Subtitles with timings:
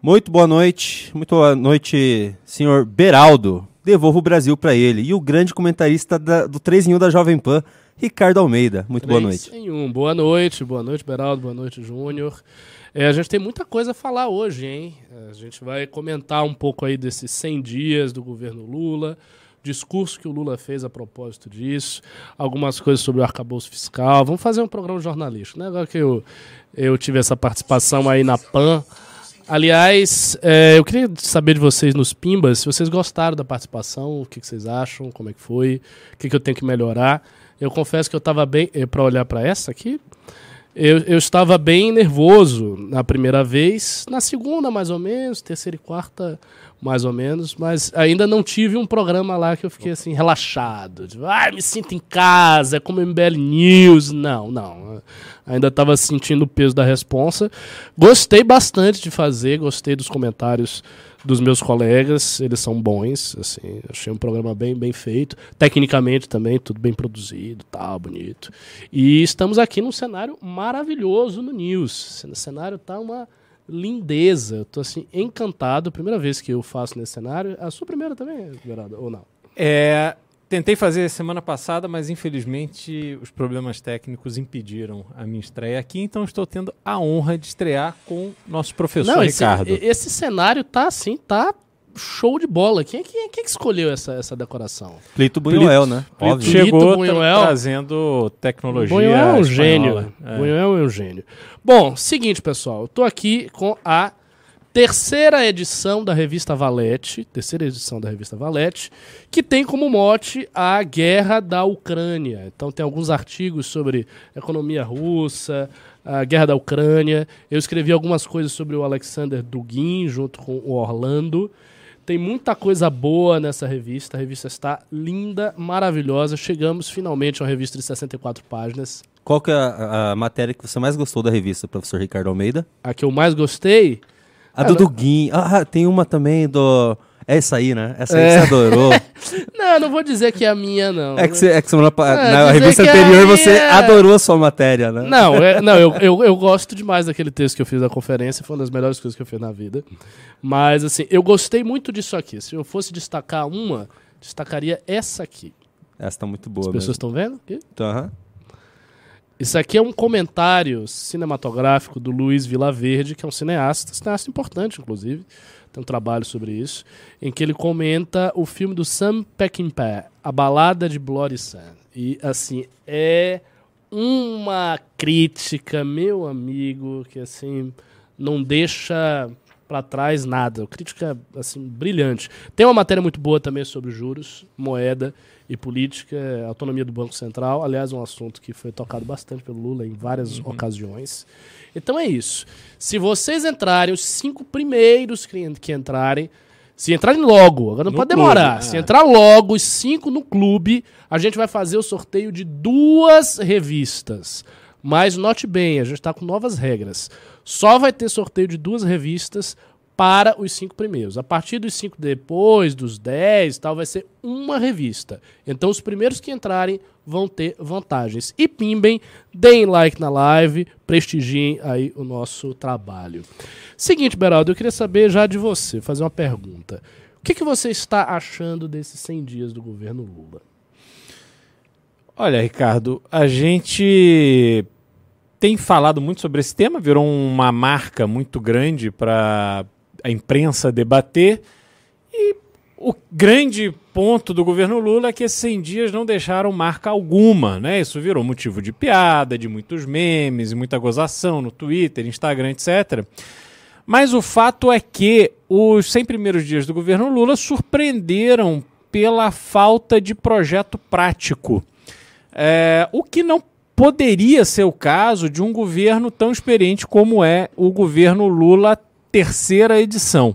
[0.00, 3.66] Muito boa noite, muito boa noite, senhor Beraldo.
[3.84, 5.02] Devolvo o Brasil para ele.
[5.02, 7.64] E o grande comentarista da, do 3 em 1 da Jovem Pan,
[7.96, 8.86] Ricardo Almeida.
[8.88, 9.52] Muito boa noite.
[9.52, 9.90] Em um.
[9.90, 12.40] Boa noite, boa noite, Beraldo, boa noite, Júnior.
[12.94, 14.94] É, a gente tem muita coisa a falar hoje, hein?
[15.28, 19.18] A gente vai comentar um pouco aí desses 100 dias do governo Lula,
[19.62, 22.02] discurso que o Lula fez a propósito disso,
[22.36, 24.24] algumas coisas sobre o arcabouço fiscal.
[24.24, 25.68] Vamos fazer um programa jornalístico, né?
[25.68, 26.24] Agora que eu,
[26.74, 28.84] eu tive essa participação aí na PAN.
[29.48, 34.26] Aliás, é, eu queria saber de vocês nos Pimbas, se vocês gostaram da participação, o
[34.26, 35.80] que, que vocês acham, como é que foi,
[36.14, 37.22] o que, que eu tenho que melhorar.
[37.60, 38.70] Eu confesso que eu estava bem.
[38.72, 40.00] Eh, para olhar para essa aqui,
[40.74, 45.78] eu, eu estava bem nervoso na primeira vez, na segunda, mais ou menos, terceira e
[45.78, 46.40] quarta,
[46.82, 51.06] mais ou menos, mas ainda não tive um programa lá que eu fiquei assim, relaxado.
[51.06, 54.10] Tipo, ah, me sinto em casa, é como MBL News.
[54.10, 55.00] Não, não.
[55.46, 57.48] Ainda estava sentindo o peso da responsa.
[57.96, 60.82] Gostei bastante de fazer, gostei dos comentários
[61.24, 66.58] dos meus colegas, eles são bons, assim, achei um programa bem, bem feito, tecnicamente também,
[66.58, 68.50] tudo bem produzido, tal, bonito.
[68.92, 72.24] E estamos aqui num cenário maravilhoso no News.
[72.24, 73.28] O cenário tá uma
[73.72, 74.56] lindeza.
[74.56, 75.90] Eu tô assim, encantado.
[75.90, 77.56] Primeira vez que eu faço nesse cenário.
[77.58, 79.24] A sua primeira também, Geraldo, ou não?
[79.56, 80.16] É,
[80.48, 86.24] tentei fazer semana passada, mas infelizmente os problemas técnicos impediram a minha estreia aqui, então
[86.24, 89.68] estou tendo a honra de estrear com nosso professor não, Ricardo.
[89.68, 91.54] Esse, esse cenário tá assim, tá
[91.96, 92.84] show de bola.
[92.84, 94.96] Quem, quem, quem escolheu essa, essa decoração?
[95.14, 96.04] Plito Buñuel, né?
[96.18, 96.50] Plito Óbvio.
[96.50, 97.40] chegou Buñuel.
[97.42, 99.44] trazendo tecnologia Buñuel é um espanhola.
[99.44, 100.14] gênio.
[100.24, 100.38] É.
[100.38, 101.24] Buñuel é um gênio.
[101.64, 102.82] Bom, seguinte, pessoal.
[102.82, 104.12] Eu tô aqui com a
[104.72, 108.90] terceira edição da revista Valete, terceira edição da revista Valete,
[109.30, 112.44] que tem como mote a guerra da Ucrânia.
[112.46, 115.68] Então tem alguns artigos sobre economia russa,
[116.04, 117.28] a guerra da Ucrânia.
[117.50, 121.50] Eu escrevi algumas coisas sobre o Alexander Dugin junto com o Orlando.
[122.04, 124.16] Tem muita coisa boa nessa revista.
[124.16, 126.36] A revista está linda, maravilhosa.
[126.36, 129.02] Chegamos finalmente a uma revista de 64 páginas.
[129.24, 132.66] Qual que é a, a matéria que você mais gostou da revista, professor Ricardo Almeida?
[132.82, 134.00] A que eu mais gostei
[134.52, 135.30] A Ah, do Duguin.
[135.32, 136.96] Ah, tem uma também do...
[137.26, 137.94] É essa aí, né?
[137.98, 138.30] Essa aí É.
[138.40, 138.90] você adorou.
[139.56, 141.18] Não, não vou dizer que é a minha, não.
[141.18, 144.36] É que, você, é que semana pa- É, na revista anterior você adorou a sua
[144.36, 145.02] matéria, né?
[145.02, 148.44] Não, é- não eu, eu, eu gosto demais daquele texto que eu fiz da conferência,
[148.44, 149.84] foi uma das melhores coisas que eu fiz na vida.
[150.40, 152.40] Mas, assim, eu gostei muito disso aqui.
[152.40, 153.88] Se eu fosse destacar uma,
[154.20, 155.52] destacaria essa aqui.
[155.98, 157.40] Essa tá muito boa As pessoas estão vendo?
[157.80, 158.10] Aham.
[159.38, 164.80] Isso aqui é um comentário cinematográfico do Luiz Vilaverde, que é um cineasta, cineasta importante,
[164.80, 165.24] inclusive.
[165.72, 166.84] Tem um trabalho sobre isso,
[167.20, 171.36] em que ele comenta o filme do Sam Peckinpah, A Balada de Bloody.
[171.96, 173.40] E, assim, é
[173.90, 177.72] uma crítica, meu amigo, que, assim,
[178.18, 179.30] não deixa
[179.66, 180.66] para trás nada.
[180.66, 182.28] Crítica, assim, brilhante.
[182.54, 185.14] Tem uma matéria muito boa também sobre juros, moeda
[185.52, 186.16] e política,
[186.48, 187.62] autonomia do Banco Central.
[187.62, 191.26] Aliás, um assunto que foi tocado bastante pelo Lula em várias ocasiões.
[191.76, 192.46] Então é isso.
[192.78, 196.30] Se vocês entrarem, os cinco primeiros que, que entrarem,
[196.74, 198.58] se entrarem logo, agora não No pode clube, demorar.
[198.58, 198.60] é.
[198.62, 203.36] Se entrar logo, os cinco no clube, a gente vai fazer o sorteio de duas
[203.38, 204.44] revistas.
[204.82, 207.10] Mas note bem, a gente está com novas regras.
[207.44, 209.56] Só vai ter sorteio de duas revistas
[209.96, 211.18] para os cinco primeiros.
[211.18, 215.20] A partir dos cinco depois, dos dez, tal, vai ser uma revista.
[215.46, 218.32] Então os primeiros que entrarem vão ter vantagens.
[218.38, 219.00] E pimbem,
[219.34, 223.22] deem like na live, prestigiem aí o nosso trabalho.
[223.76, 226.82] Seguinte, Beraldo, eu queria saber já de você, fazer uma pergunta.
[227.18, 230.40] O que, que você está achando desses 100 dias do governo Lula?
[232.16, 234.64] Olha, Ricardo, a gente
[235.40, 239.64] tem falado muito sobre esse tema, virou uma marca muito grande para
[240.02, 241.42] a imprensa debater.
[242.12, 242.36] E
[242.76, 247.60] o grande ponto do governo Lula é que esses 100 dias não deixaram marca alguma,
[247.60, 247.80] né?
[247.80, 253.04] Isso virou motivo de piada, de muitos memes e muita gozação no Twitter, Instagram, etc.
[253.86, 260.00] Mas o fato é que os 100 primeiros dias do governo Lula surpreenderam pela falta
[260.00, 261.62] de projeto prático.
[262.32, 263.42] É, o que não
[263.74, 268.78] poderia ser o caso de um governo tão experiente como é o governo Lula
[269.12, 270.34] terceira edição.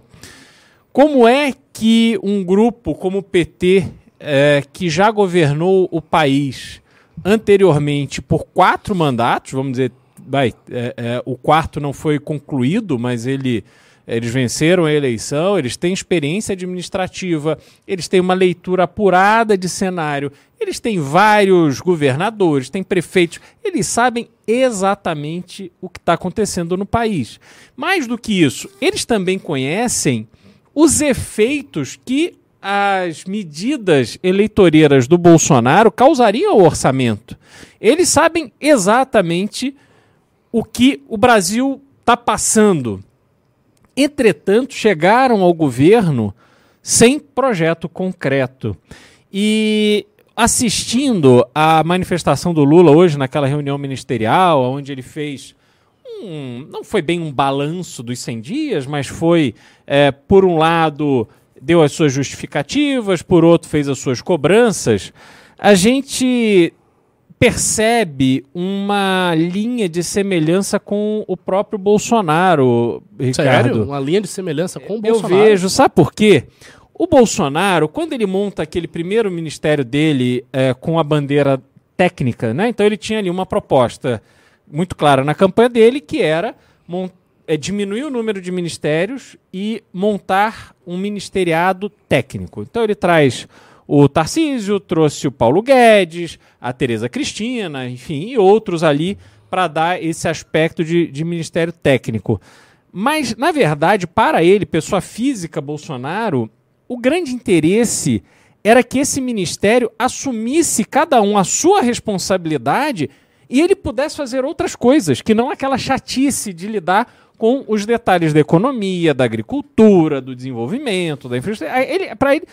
[0.93, 3.87] Como é que um grupo como o PT,
[4.19, 6.81] é, que já governou o país
[7.25, 9.91] anteriormente por quatro mandatos, vamos dizer,
[10.27, 13.63] vai, é, é, o quarto não foi concluído, mas ele
[14.07, 20.31] eles venceram a eleição, eles têm experiência administrativa, eles têm uma leitura apurada de cenário
[20.59, 27.39] Eles têm vários governadores, têm prefeitos, eles sabem exatamente o que está acontecendo no país.
[27.75, 30.27] Mais do que isso, eles também conhecem
[30.73, 37.37] os efeitos que as medidas eleitoreiras do Bolsonaro causariam ao orçamento.
[37.79, 39.75] Eles sabem exatamente
[40.51, 43.03] o que o Brasil está passando.
[43.95, 46.33] Entretanto, chegaram ao governo
[46.81, 48.75] sem projeto concreto.
[49.31, 50.05] E
[50.37, 55.55] assistindo a manifestação do Lula hoje naquela reunião ministerial, onde ele fez
[56.21, 59.55] um, não foi bem um balanço dos 100 dias, mas foi,
[59.87, 61.27] é, por um lado,
[61.59, 65.11] deu as suas justificativas, por outro, fez as suas cobranças.
[65.57, 66.71] A gente
[67.39, 73.73] percebe uma linha de semelhança com o próprio Bolsonaro, Ricardo.
[73.73, 73.83] Sério?
[73.83, 75.35] Uma linha de semelhança com o Eu Bolsonaro?
[75.35, 76.45] Eu vejo, sabe por quê?
[76.99, 81.61] O Bolsonaro, quando ele monta aquele primeiro ministério dele é, com a bandeira
[81.95, 82.69] técnica, né?
[82.69, 84.21] Então ele tinha ali uma proposta
[84.67, 86.55] muito clara na campanha dele, que era
[87.45, 92.63] é, diminuir o número de ministérios e montar um ministeriado técnico.
[92.63, 93.47] Então ele traz
[93.87, 99.19] o Tarcísio, trouxe o Paulo Guedes, a Tereza Cristina, enfim, e outros ali
[99.51, 102.41] para dar esse aspecto de, de ministério técnico.
[102.91, 106.49] Mas, na verdade, para ele, pessoa física, Bolsonaro,
[106.87, 108.23] o grande interesse
[108.63, 113.09] era que esse ministério assumisse cada um a sua responsabilidade
[113.49, 118.33] e ele pudesse fazer outras coisas, que não aquela chatice de lidar com os detalhes
[118.33, 121.83] da economia, da agricultura, do desenvolvimento, da infraestrutura.
[121.83, 122.45] Ele, Para ele,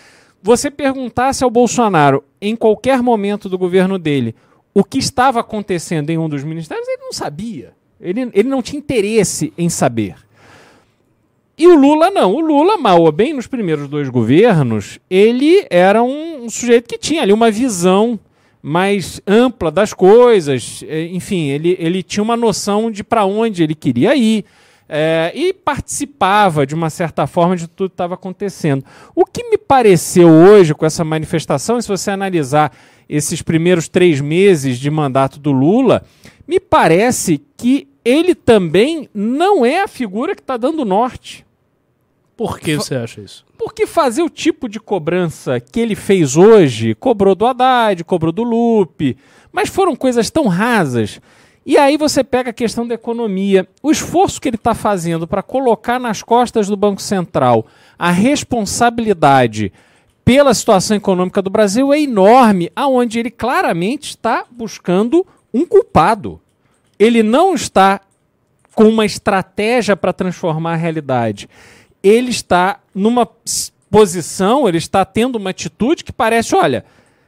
[0.43, 4.35] você perguntasse ao Bolsonaro, em qualquer momento do governo dele,
[4.75, 7.73] o que estava acontecendo em um dos ministérios, ele não sabia.
[8.01, 10.17] Ele, ele não tinha interesse em saber.
[11.57, 12.35] E o Lula não.
[12.35, 16.99] O Lula, mal ou bem, nos primeiros dois governos, ele era um, um sujeito que
[16.99, 18.19] tinha ali uma visão
[18.61, 20.83] mais ampla das coisas.
[20.89, 24.45] É, enfim, ele, ele tinha uma noção de para onde ele queria ir.
[24.89, 28.85] É, e participava de uma certa forma de tudo que estava acontecendo.
[29.15, 32.71] O que me pareceu hoje com essa manifestação, se você analisar
[33.09, 36.05] esses primeiros três meses de mandato do Lula,
[36.47, 41.45] me parece que ele também não é a figura que está dando norte.
[42.37, 43.45] Por que você acha isso?
[43.57, 48.43] Porque fazer o tipo de cobrança que ele fez hoje, cobrou do Haddad, cobrou do
[48.43, 49.17] Lupe,
[49.53, 51.21] mas foram coisas tão rasas.
[51.65, 53.67] E aí você pega a questão da economia.
[53.83, 57.67] O esforço que ele está fazendo para colocar nas costas do Banco Central
[57.99, 59.73] a responsabilidade
[60.25, 66.41] pela situação econômica do Brasil é enorme, aonde ele claramente está buscando um culpado.
[66.99, 68.01] Ele não está
[68.75, 71.49] com uma estratégia para transformar a realidade
[72.05, 73.27] ele está numa
[73.91, 76.85] posição, ele está tendo uma atitude que parece, olha,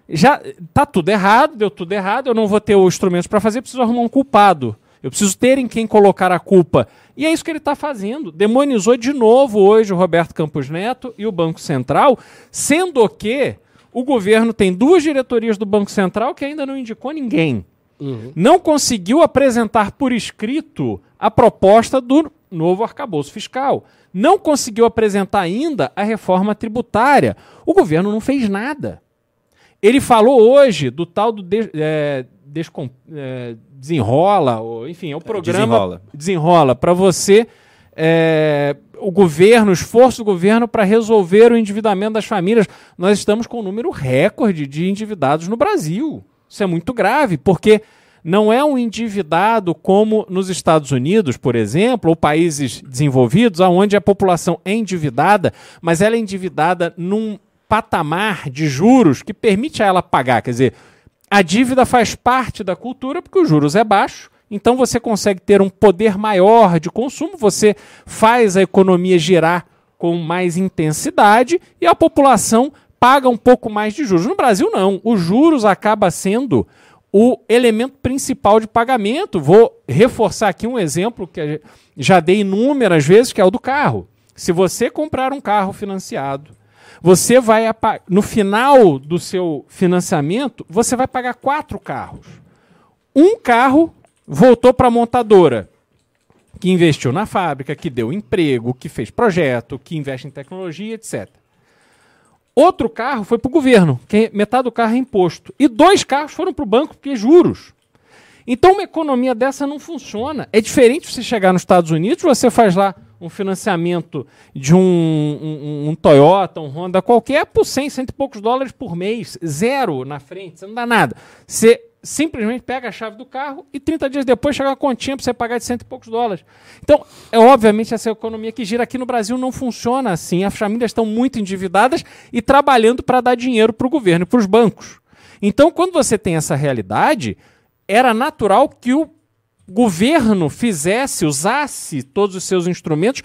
[0.07, 0.39] já
[0.75, 3.83] tá tudo errado, deu tudo errado, eu não vou ter os instrumentos para fazer, preciso
[3.83, 4.77] arrumar um culpado.
[5.03, 6.89] Eu preciso ter em quem colocar a culpa.
[7.17, 8.33] E é isso que ele está fazendo.
[8.33, 12.19] Demonizou de novo hoje o Roberto Campos Neto e o Banco Central,
[12.51, 13.57] sendo que
[13.93, 17.65] o governo tem duas diretorias do Banco Central que ainda não indicou ninguém.
[17.99, 18.33] Uhum.
[18.35, 23.85] Não conseguiu apresentar por escrito a proposta do novo arcabouço fiscal
[24.17, 27.37] não conseguiu apresentar ainda a reforma tributária.
[27.67, 29.03] O governo não fez nada.
[29.83, 35.21] Ele falou hoje do tal do de, é, descom, é, desenrola, ou, enfim, é o
[35.21, 37.47] programa desenrola, desenrola para você
[37.95, 42.67] é, o governo, o esforço do governo para resolver o endividamento das famílias.
[42.97, 46.25] Nós estamos com um número recorde de endividados no Brasil.
[46.49, 47.83] Isso é muito grave, porque
[48.23, 54.01] não é um endividado como nos Estados Unidos, por exemplo, ou países desenvolvidos, onde a
[54.01, 57.39] população é endividada, mas ela é endividada num
[57.69, 60.43] patamar de juros que permite a ela pagar.
[60.43, 60.75] Quer dizer,
[61.31, 64.31] a dívida faz parte da cultura porque os juros é baixo.
[64.51, 67.75] Então você consegue ter um poder maior de consumo, você
[68.05, 69.67] faz a economia girar
[69.99, 74.27] com mais intensidade e a população paga um pouco mais de juros.
[74.27, 75.01] No Brasil, não.
[75.05, 76.67] Os juros acaba sendo
[77.13, 79.41] o elemento principal de pagamento.
[79.41, 81.61] Vou reforçar aqui um exemplo que
[81.97, 84.09] já dei inúmeras vezes, que é o do carro.
[84.35, 86.51] Se você comprar um carro financiado,
[87.01, 87.65] você vai
[88.09, 92.27] no final do seu financiamento, você vai pagar quatro carros.
[93.15, 93.95] Um carro
[94.27, 95.71] voltou para a montadora,
[96.61, 101.29] que investiu na fábrica, que deu emprego, que fez projeto, que investe em tecnologia, etc.
[102.59, 105.55] Outro carro foi para o governo, que metade do carro é imposto.
[105.59, 107.75] E dois carros foram para o banco, porque é juros.
[108.47, 110.49] Então uma economia dessa não funciona.
[110.51, 115.89] É diferente você chegar nos Estados Unidos, você faz lá um financiamento de um, um,
[115.91, 119.39] um Toyota, um Honda qualquer por 100, cento e poucos dólares por mês.
[119.45, 121.15] Zero na frente, você não dá nada.
[121.47, 125.25] Você simplesmente pega a chave do carro e 30 dias depois chega uma continha para
[125.25, 126.45] você pagar de cento e poucos dólares.
[126.83, 130.45] Então, é obviamente essa economia que gira aqui no Brasil não funciona assim.
[130.45, 134.39] As famílias estão muito endividadas e trabalhando para dar dinheiro para o governo e para
[134.39, 135.01] os bancos.
[135.43, 137.37] Então, quando você tem essa realidade,
[137.87, 139.11] era natural que o
[139.69, 143.23] governo fizesse, usasse todos os seus instrumentos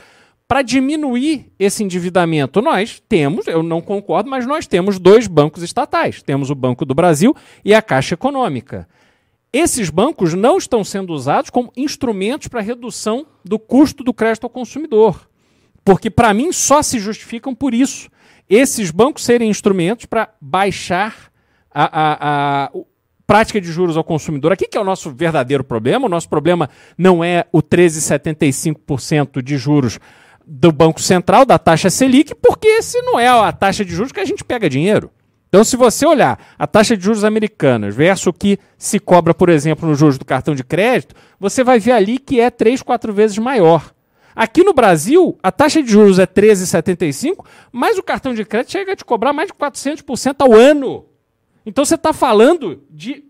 [0.51, 2.61] para diminuir esse endividamento.
[2.61, 6.21] Nós temos, eu não concordo, mas nós temos dois bancos estatais.
[6.21, 8.85] Temos o Banco do Brasil e a Caixa Econômica.
[9.53, 14.49] Esses bancos não estão sendo usados como instrumentos para redução do custo do crédito ao
[14.49, 15.25] consumidor.
[15.85, 18.09] Porque, para mim, só se justificam por isso.
[18.49, 21.31] Esses bancos serem instrumentos para baixar
[21.73, 22.71] a, a, a,
[23.25, 24.51] prática de juros ao consumidor.
[24.51, 26.07] Aqui que é o nosso verdadeiro problema.
[26.07, 29.97] O nosso problema não é o 13,75% de juros
[30.53, 34.19] do Banco Central, da taxa Selic, porque esse não é a taxa de juros que
[34.19, 35.09] a gente pega dinheiro.
[35.47, 39.47] Então, se você olhar a taxa de juros americanas versus o que se cobra, por
[39.47, 43.13] exemplo, no juros do cartão de crédito, você vai ver ali que é 3, 4
[43.13, 43.93] vezes maior.
[44.35, 48.91] Aqui no Brasil, a taxa de juros é 13,75, mas o cartão de crédito chega
[48.91, 51.05] a te cobrar mais de 400% ao ano.
[51.65, 53.23] Então você está falando de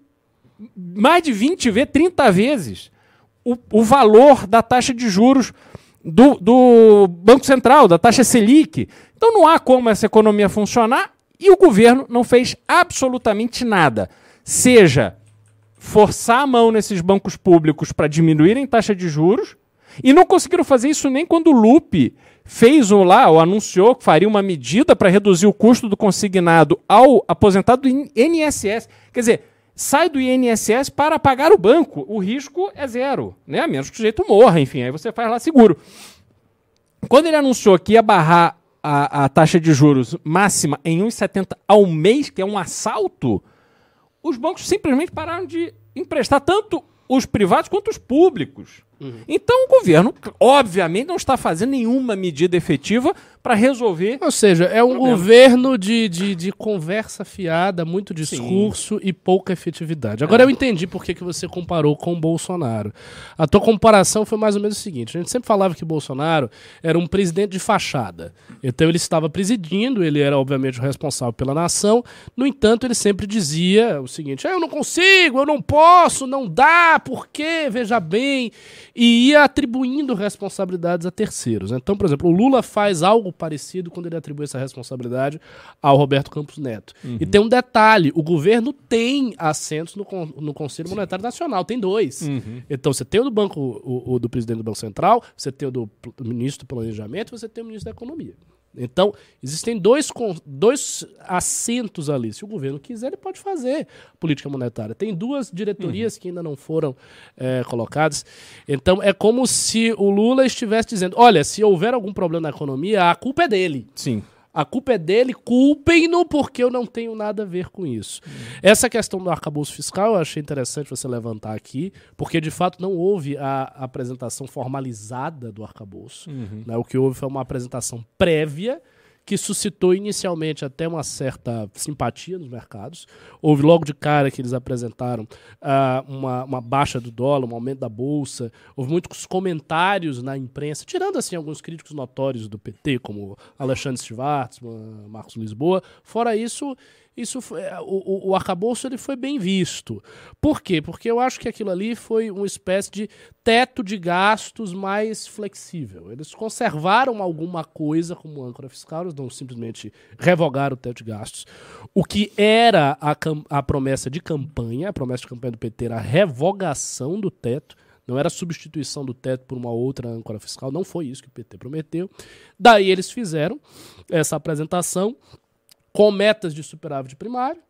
[0.76, 2.92] mais de 20 vezes, 30 vezes
[3.44, 5.52] o, o valor da taxa de juros
[6.04, 8.88] do, do Banco Central, da taxa Selic.
[9.16, 14.10] Então não há como essa economia funcionar e o governo não fez absolutamente nada.
[14.44, 15.16] Seja
[15.78, 19.58] forçar a mão nesses bancos públicos para diminuírem taxa de juros,
[20.04, 22.16] e não conseguiram fazer isso nem quando o Lupe
[22.46, 26.80] fez um lá, ou anunciou que faria uma medida para reduzir o custo do consignado
[26.88, 28.88] ao aposentado do INSS.
[29.12, 29.44] Quer dizer,
[29.76, 32.06] sai do INSS para pagar o banco.
[32.08, 33.60] O risco é zero, né?
[33.60, 35.78] A menos que o sujeito morra, enfim, aí você faz lá seguro.
[37.08, 41.86] Quando ele anunciou que ia barrar a, a taxa de juros máxima em 1,70 ao
[41.86, 43.44] mês, que é um assalto,
[44.22, 48.84] os bancos simplesmente pararam de emprestar tanto os privados quanto os públicos.
[49.02, 49.22] Uhum.
[49.28, 54.20] Então o governo, obviamente, não está fazendo nenhuma medida efetiva para resolver.
[54.22, 59.02] Ou seja, é um governo de, de, de, conversa fiada, muito discurso Sim.
[59.08, 60.24] e pouca efetividade.
[60.24, 60.46] Agora é.
[60.46, 62.94] eu entendi por que, que você comparou com o Bolsonaro.
[63.36, 66.50] A tua comparação foi mais ou menos o seguinte: a gente sempre falava que Bolsonaro
[66.84, 68.34] era um presidente de fachada.
[68.62, 72.04] Então ele estava presidindo, ele era obviamente o responsável pela nação.
[72.38, 76.48] No entanto, ele sempre dizia o seguinte: ah, eu não consigo, eu não posso, não
[76.48, 77.68] dá, por quê?
[77.72, 78.52] Veja bem
[78.96, 81.72] e ia atribuindo responsabilidades a terceiros.
[81.72, 85.40] Então, por exemplo, o Lula faz algo parecido quando ele atribui essa responsabilidade
[85.82, 86.94] ao Roberto Campos Neto.
[87.04, 87.18] Uhum.
[87.20, 90.06] E tem um detalhe: o governo tem assentos no,
[90.38, 90.96] no Conselho Sim.
[90.96, 92.22] Monetário Nacional, tem dois.
[92.22, 92.62] Uhum.
[92.70, 95.68] Então, você tem o do Banco, o, o, do presidente do Banco Central, você tem
[95.68, 95.90] o do
[96.22, 98.36] ministro do Planejamento, você tem o ministro da Economia.
[98.78, 99.14] Então,
[99.44, 100.10] existem dois,
[100.46, 102.34] dois assentos ali.
[102.34, 103.88] Se o governo quiser, ele pode fazer
[104.20, 104.96] política monetária.
[104.96, 106.22] Tem duas diretorias uhum.
[106.22, 106.96] que ainda não foram
[107.38, 108.26] é, colocadas.
[108.68, 113.12] Então, é como se o Lula estivesse dizendo: olha, se houver algum problema na economia,
[113.12, 113.88] a culpa é dele.
[113.96, 114.24] Sim.
[114.54, 118.22] A culpa é dele, culpem-no porque eu não tenho nada a ver com isso.
[118.26, 118.32] Uhum.
[118.62, 122.92] Essa questão do arcabouço fiscal eu achei interessante você levantar aqui, porque de fato não
[122.92, 126.30] houve a apresentação formalizada do arcabouço.
[126.30, 126.64] Uhum.
[126.66, 126.76] Né?
[126.76, 128.82] O que houve foi uma apresentação prévia
[129.26, 133.08] que suscitou inicialmente até uma certa simpatia nos mercados.
[133.42, 137.80] Houve logo de cara que eles apresentaram uh, uma, uma, baixa do dólar, um aumento
[137.80, 138.52] da bolsa.
[138.76, 145.08] Houve muitos comentários na imprensa, tirando assim alguns críticos notórios do PT, como Alexandre Schwartzman,
[145.08, 145.82] Marcos Lisboa.
[146.04, 146.76] Fora isso,
[147.22, 150.04] isso foi, é, o, o arcabouço ele foi bem visto.
[150.40, 150.82] Por quê?
[150.82, 153.10] Porque eu acho que aquilo ali foi uma espécie de
[153.44, 156.12] teto de gastos mais flexível.
[156.12, 161.46] Eles conservaram alguma coisa como âncora fiscal, eles não simplesmente revogaram o teto de gastos.
[161.94, 163.16] O que era a,
[163.50, 167.76] a promessa de campanha, a promessa de campanha do PT era a revogação do teto,
[168.08, 171.32] não era substituição do teto por uma outra âncora fiscal, não foi isso que o
[171.32, 172.10] PT prometeu.
[172.60, 173.60] Daí eles fizeram
[174.10, 175.16] essa apresentação
[175.94, 177.62] com metas de superávit primário.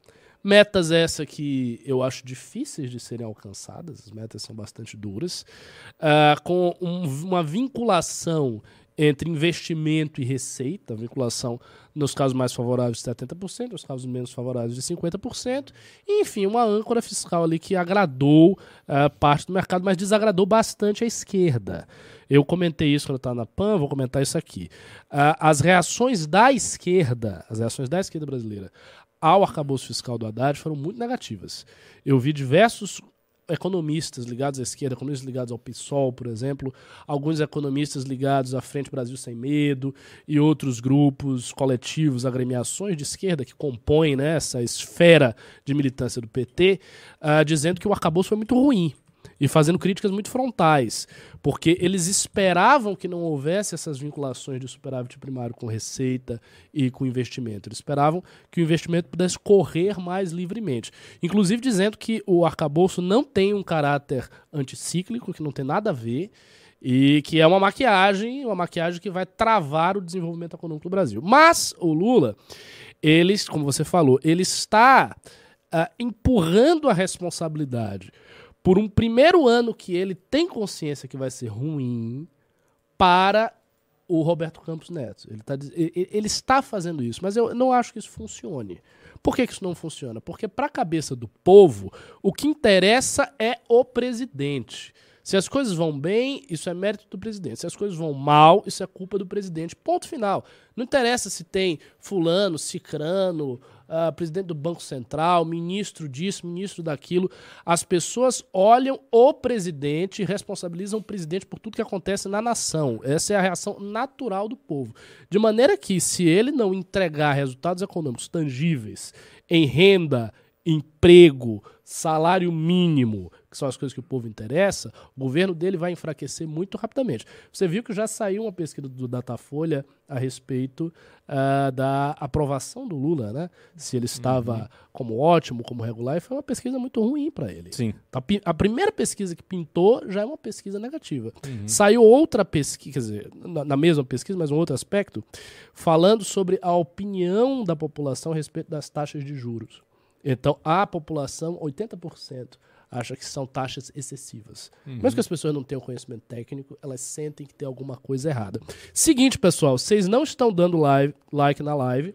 [0.44, 5.46] Metas essa que eu acho difíceis de serem alcançadas, as metas são bastante duras,
[6.00, 8.62] uh, com um, uma vinculação
[8.98, 11.60] entre investimento e receita, vinculação
[11.94, 15.72] nos casos mais favoráveis de 70%, nos casos menos favoráveis de 50%,
[16.08, 21.04] e, enfim, uma âncora fiscal ali que agradou uh, parte do mercado, mas desagradou bastante
[21.04, 21.88] a esquerda.
[22.30, 24.70] Eu comentei isso quando estava na PAN, vou comentar isso aqui.
[25.12, 28.72] Uh, as reações da esquerda, as reações da esquerda brasileira
[29.22, 31.66] ao arcabouço fiscal do Haddad foram muito negativas.
[32.04, 33.00] Eu vi diversos
[33.52, 36.74] economistas ligados à esquerda, economistas ligados ao PSOL, por exemplo,
[37.06, 39.94] alguns economistas ligados à Frente Brasil Sem Medo
[40.28, 46.28] e outros grupos, coletivos, agremiações de esquerda que compõem né, essa esfera de militância do
[46.28, 46.80] PT,
[47.22, 48.94] uh, dizendo que o arcabouço foi muito ruim
[49.42, 51.08] e fazendo críticas muito frontais,
[51.42, 56.40] porque eles esperavam que não houvesse essas vinculações de superávit primário com receita
[56.72, 57.68] e com investimento.
[57.68, 60.92] Eles esperavam que o investimento pudesse correr mais livremente.
[61.24, 65.94] Inclusive dizendo que o arcabouço não tem um caráter anticíclico, que não tem nada a
[65.94, 66.30] ver,
[66.80, 71.20] e que é uma maquiagem, uma maquiagem que vai travar o desenvolvimento econômico do Brasil.
[71.20, 72.36] Mas o Lula,
[73.02, 75.16] eles, como você falou, ele está
[75.74, 78.12] uh, empurrando a responsabilidade
[78.64, 82.28] por um primeiro ano que ele tem consciência que vai ser ruim
[82.98, 83.54] para
[84.08, 85.28] o Roberto Campos Neto.
[85.32, 88.82] Ele, tá, ele está fazendo isso, mas eu não acho que isso funcione.
[89.24, 90.20] Por que, que isso não funciona?
[90.20, 91.92] Porque, para a cabeça do povo,
[92.22, 94.94] o que interessa é o presidente.
[95.24, 97.60] Se as coisas vão bem, isso é mérito do presidente.
[97.60, 99.76] Se as coisas vão mal, isso é culpa do presidente.
[99.76, 100.44] Ponto final.
[100.76, 107.30] Não interessa se tem fulano, cicrano, uh, presidente do Banco Central, ministro disso, ministro daquilo.
[107.66, 113.00] As pessoas olham o presidente e responsabilizam o presidente por tudo que acontece na nação.
[113.04, 114.96] Essa é a reação natural do povo.
[115.30, 119.14] De maneira que, se ele não entregar resultados econômicos tangíveis
[119.50, 120.34] em renda,
[120.66, 125.92] emprego, salário mínimo, que são as coisas que o povo interessa, o governo dele vai
[125.92, 127.26] enfraquecer muito rapidamente.
[127.52, 130.92] Você viu que já saiu uma pesquisa do Datafolha a respeito
[131.28, 133.50] uh, da aprovação do Lula, né?
[133.76, 134.68] Se ele estava uhum.
[134.94, 137.74] como ótimo, como regular, e foi uma pesquisa muito ruim para ele.
[137.74, 137.94] Sim.
[138.10, 141.34] Tá a primeira pesquisa que pintou já é uma pesquisa negativa.
[141.46, 141.68] Uhum.
[141.68, 145.22] Saiu outra pesquisa, quer dizer, na, na mesma pesquisa, mas um outro aspecto,
[145.74, 149.84] falando sobre a opinião da população a respeito das taxas de juros.
[150.24, 152.58] Então, a população, 80%,
[152.92, 154.70] acha que são taxas excessivas.
[154.86, 154.96] Uhum.
[154.96, 158.60] Mesmo que as pessoas não tenham conhecimento técnico, elas sentem que tem alguma coisa errada.
[158.94, 162.14] Seguinte, pessoal, vocês não estão dando live, like na live.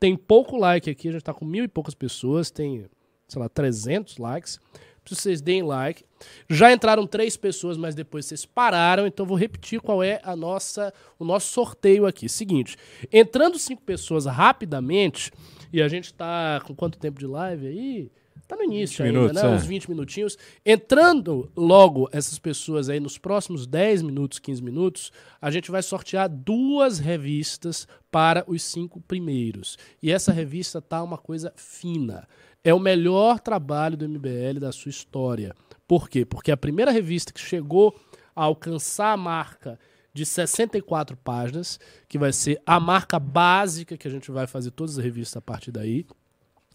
[0.00, 2.86] Tem pouco like aqui, a gente está com mil e poucas pessoas, tem,
[3.28, 4.58] sei lá, 300 likes.
[5.04, 6.02] Preciso que vocês deem like.
[6.48, 10.92] Já entraram três pessoas, mas depois vocês pararam, então vou repetir qual é a nossa,
[11.18, 12.26] o nosso sorteio aqui.
[12.26, 12.78] Seguinte,
[13.12, 15.30] entrando cinco pessoas rapidamente,
[15.74, 18.12] e a gente está com quanto tempo de live aí?
[18.46, 19.50] Tá no início ainda, minutos, né?
[19.50, 19.52] É.
[19.56, 20.38] Uns 20 minutinhos.
[20.64, 25.10] Entrando logo essas pessoas aí nos próximos 10 minutos, 15 minutos,
[25.42, 29.76] a gente vai sortear duas revistas para os cinco primeiros.
[30.00, 32.28] E essa revista tá uma coisa fina.
[32.62, 35.56] É o melhor trabalho do MBL da sua história.
[35.88, 36.24] Por quê?
[36.24, 37.98] Porque a primeira revista que chegou
[38.36, 39.76] a alcançar a marca
[40.14, 44.96] de 64 páginas, que vai ser a marca básica que a gente vai fazer todas
[44.96, 46.06] as revistas a partir daí.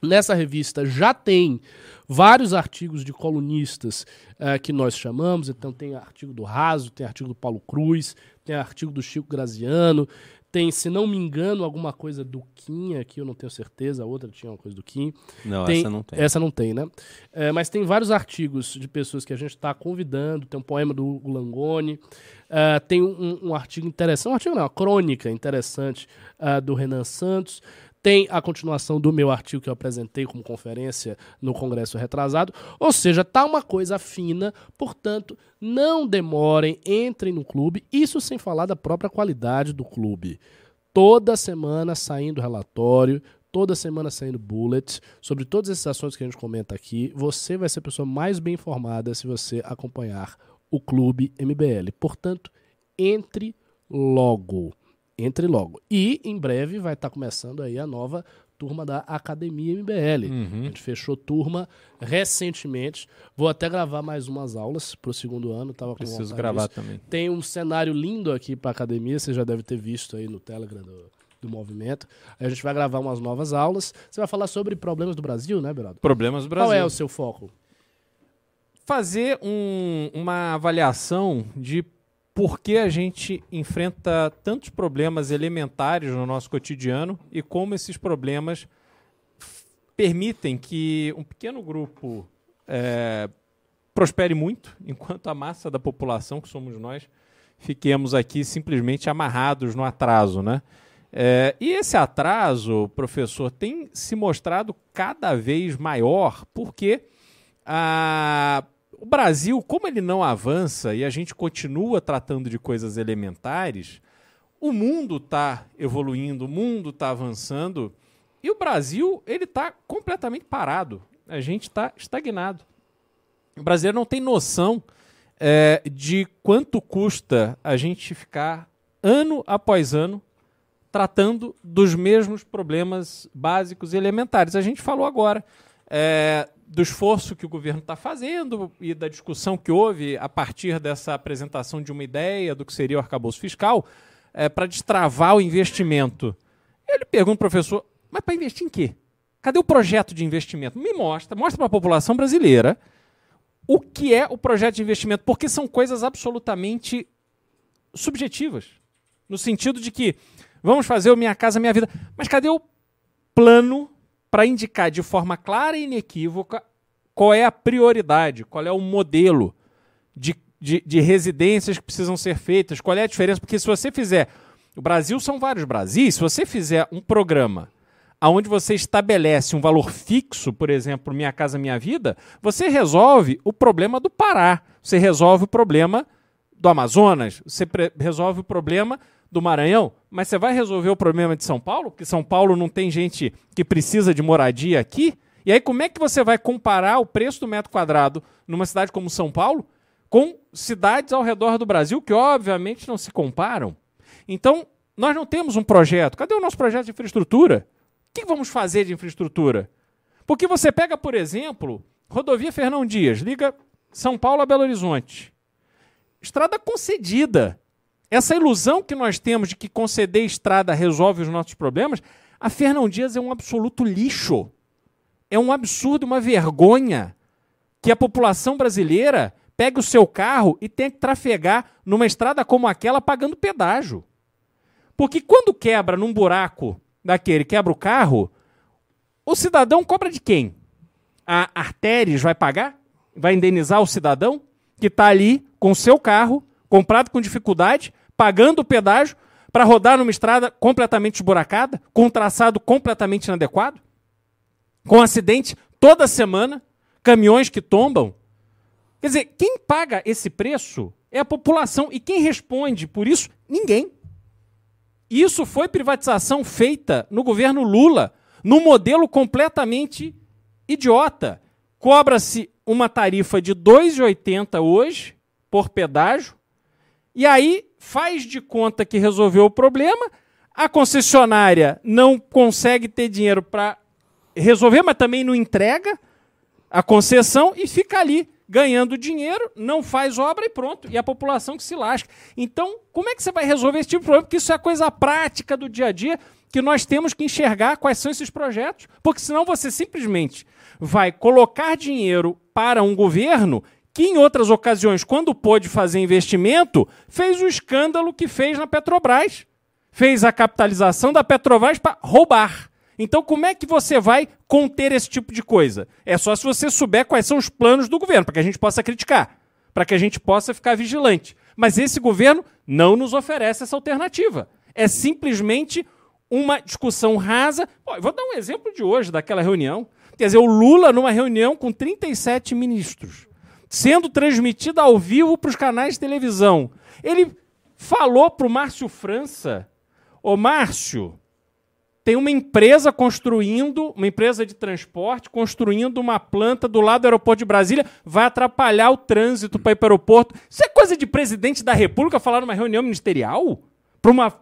[0.01, 1.59] Nessa revista já tem
[2.07, 4.05] vários artigos de colunistas
[4.39, 5.49] uh, que nós chamamos.
[5.49, 10.07] Então, tem artigo do Raso, tem artigo do Paulo Cruz, tem artigo do Chico Graziano,
[10.51, 14.03] tem, se não me engano, alguma coisa do Kim aqui, eu não tenho certeza.
[14.03, 15.13] A outra tinha uma coisa do Kim.
[15.45, 16.19] Não, tem, essa não tem.
[16.19, 16.87] Essa não tem, né?
[17.31, 20.47] É, mas tem vários artigos de pessoas que a gente está convidando.
[20.47, 21.99] Tem um poema do Hugo Langoni.
[22.49, 26.07] Uh, tem um, um, artigo interessante, um artigo não, uma crônica interessante
[26.39, 27.61] uh, do Renan Santos.
[28.01, 32.53] Tem a continuação do meu artigo que eu apresentei como conferência no Congresso retrasado.
[32.79, 37.85] Ou seja, tá uma coisa fina, portanto, não demorem, entrem no clube.
[37.91, 40.39] Isso sem falar da própria qualidade do clube.
[40.93, 46.37] Toda semana saindo relatório, toda semana saindo bullets sobre todos esses assuntos que a gente
[46.37, 47.11] comenta aqui.
[47.15, 50.37] Você vai ser a pessoa mais bem informada se você acompanhar
[50.71, 51.91] o Clube MBL.
[51.99, 52.49] Portanto,
[52.97, 53.53] entre
[53.89, 54.73] logo
[55.23, 55.81] entre logo.
[55.89, 58.23] E em breve vai estar tá começando aí a nova
[58.59, 60.25] turma da Academia MBL.
[60.29, 60.61] Uhum.
[60.61, 61.67] A gente fechou turma
[61.99, 63.07] recentemente.
[63.35, 65.73] Vou até gravar mais umas aulas para o segundo ano.
[65.73, 66.81] Tava Preciso gravar disso.
[66.81, 66.99] também.
[67.09, 70.41] Tem um cenário lindo aqui para a academia, você já deve ter visto aí no
[70.41, 71.09] Telegram do,
[71.41, 72.05] do movimento.
[72.37, 73.93] Aí a gente vai gravar umas novas aulas.
[74.11, 75.99] Você vai falar sobre problemas do Brasil, né, Beraldo?
[76.01, 76.67] Problemas do Brasil.
[76.67, 77.49] Qual é o seu foco?
[78.85, 81.85] Fazer um, uma avaliação de
[82.39, 88.65] por que a gente enfrenta tantos problemas elementares no nosso cotidiano e como esses problemas
[89.97, 92.25] permitem que um pequeno grupo
[92.65, 93.29] é,
[93.93, 97.09] prospere muito, enquanto a massa da população, que somos nós,
[97.57, 100.61] fiquemos aqui simplesmente amarrados no atraso, né?
[101.11, 107.01] É, e esse atraso, professor, tem se mostrado cada vez maior porque
[107.65, 108.63] a
[109.01, 114.01] o Brasil, como ele não avança e a gente continua tratando de coisas elementares,
[114.59, 117.93] o mundo está evoluindo, o mundo está avançando
[118.43, 121.01] e o Brasil ele está completamente parado.
[121.27, 122.65] A gente está estagnado.
[123.57, 124.83] O brasileiro não tem noção
[125.39, 128.69] é, de quanto custa a gente ficar
[129.01, 130.21] ano após ano
[130.91, 134.55] tratando dos mesmos problemas básicos e elementares.
[134.55, 135.43] A gente falou agora
[135.89, 140.79] é, do esforço que o governo está fazendo e da discussão que houve a partir
[140.79, 143.83] dessa apresentação de uma ideia do que seria o arcabouço fiscal
[144.31, 146.35] é, para destravar o investimento.
[146.87, 148.93] Ele pergunta, professor, mas para investir em quê?
[149.41, 150.77] Cadê o projeto de investimento?
[150.77, 152.77] Me mostra, mostra para a população brasileira
[153.65, 157.07] o que é o projeto de investimento, porque são coisas absolutamente
[157.95, 158.67] subjetivas.
[159.27, 160.15] No sentido de que
[160.61, 161.89] vamos fazer o Minha Casa Minha Vida.
[162.15, 162.61] Mas cadê o
[163.33, 163.89] plano
[164.29, 166.63] para indicar de forma clara e inequívoca
[167.13, 169.53] qual é a prioridade, qual é o modelo
[170.15, 173.41] de, de, de residências que precisam ser feitas, qual é a diferença?
[173.41, 174.29] Porque se você fizer.
[174.75, 177.67] O Brasil são vários Brasis, se você fizer um programa
[178.21, 183.51] onde você estabelece um valor fixo, por exemplo, Minha Casa Minha Vida, você resolve o
[183.51, 186.07] problema do Pará, você resolve o problema
[186.57, 188.99] do Amazonas, você resolve o problema
[189.31, 191.91] do Maranhão, mas você vai resolver o problema de São Paulo?
[191.91, 195.17] Porque São Paulo não tem gente que precisa de moradia aqui?
[195.45, 198.91] E aí, como é que você vai comparar o preço do metro quadrado numa cidade
[198.91, 199.65] como São Paulo
[200.09, 203.75] com cidades ao redor do Brasil que, obviamente, não se comparam?
[204.27, 204.65] Então,
[204.97, 206.17] nós não temos um projeto.
[206.17, 207.67] Cadê o nosso projeto de infraestrutura?
[208.09, 209.69] O que vamos fazer de infraestrutura?
[210.25, 213.53] Porque você pega, por exemplo, rodovia Fernão Dias, liga
[213.91, 215.33] São Paulo a Belo Horizonte.
[216.21, 217.58] Estrada concedida.
[218.11, 222.01] Essa ilusão que nós temos de que conceder estrada resolve os nossos problemas,
[222.39, 224.51] a Fernão Dias é um absoluto lixo.
[225.29, 227.15] É um absurdo, uma vergonha
[227.81, 232.67] que a população brasileira pegue o seu carro e tenha que trafegar numa estrada como
[232.67, 234.03] aquela pagando pedágio.
[234.97, 238.31] Porque quando quebra num buraco daquele, quebra o carro,
[239.25, 240.55] o cidadão cobra de quem?
[241.27, 242.79] A Artéries vai pagar?
[243.15, 244.41] Vai indenizar o cidadão
[244.79, 249.15] que está ali com o seu carro, comprado com dificuldade, pagando o pedágio
[249.49, 253.79] para rodar numa estrada completamente esburacada, com um traçado completamente inadequado,
[254.85, 256.61] com acidente toda semana,
[257.01, 258.13] caminhões que tombam.
[258.99, 263.29] Quer dizer, quem paga esse preço é a população e quem responde por isso?
[263.47, 263.89] Ninguém.
[265.09, 270.13] Isso foi privatização feita no governo Lula, num modelo completamente
[270.67, 271.41] idiota.
[271.77, 275.15] Cobra-se uma tarifa de R$ 2,80 hoje
[275.49, 276.35] por pedágio,
[277.15, 280.11] e aí faz de conta que resolveu o problema,
[280.53, 283.77] a concessionária não consegue ter dinheiro para
[284.35, 285.97] resolver, mas também não entrega
[286.69, 290.89] a concessão e fica ali ganhando dinheiro, não faz obra e pronto.
[290.91, 292.09] E a população que se lasca.
[292.35, 294.23] Então, como é que você vai resolver esse tipo de problema?
[294.23, 296.19] Porque isso é coisa prática do dia a dia
[296.51, 298.87] que nós temos que enxergar quais são esses projetos.
[299.03, 300.47] Porque senão você simplesmente
[300.79, 303.63] vai colocar dinheiro para um governo
[303.99, 309.45] que em outras ocasiões, quando pôde fazer investimento, fez o escândalo que fez na Petrobras.
[309.91, 312.71] Fez a capitalização da Petrobras para roubar.
[312.97, 315.85] Então, como é que você vai conter esse tipo de coisa?
[316.05, 318.57] É só se você souber quais são os planos do governo, para que a gente
[318.57, 319.37] possa criticar,
[319.73, 321.35] para que a gente possa ficar vigilante.
[321.57, 324.47] Mas esse governo não nos oferece essa alternativa.
[324.73, 325.85] É simplesmente
[326.31, 327.67] uma discussão rasa.
[327.83, 329.89] Pô, vou dar um exemplo de hoje, daquela reunião.
[330.17, 333.27] Quer dizer, o Lula, numa reunião com 37 ministros,
[333.69, 336.71] sendo transmitida ao vivo para os canais de televisão.
[337.03, 337.37] Ele
[337.77, 339.69] falou para o Márcio França:
[340.23, 341.19] Ô Márcio,
[342.03, 347.39] tem uma empresa construindo, uma empresa de transporte, construindo uma planta do lado do aeroporto
[347.39, 350.33] de Brasília, vai atrapalhar o trânsito para ir para o aeroporto.
[350.49, 353.61] Isso é coisa de presidente da República falar numa reunião ministerial?
[354.01, 354.33] Para uma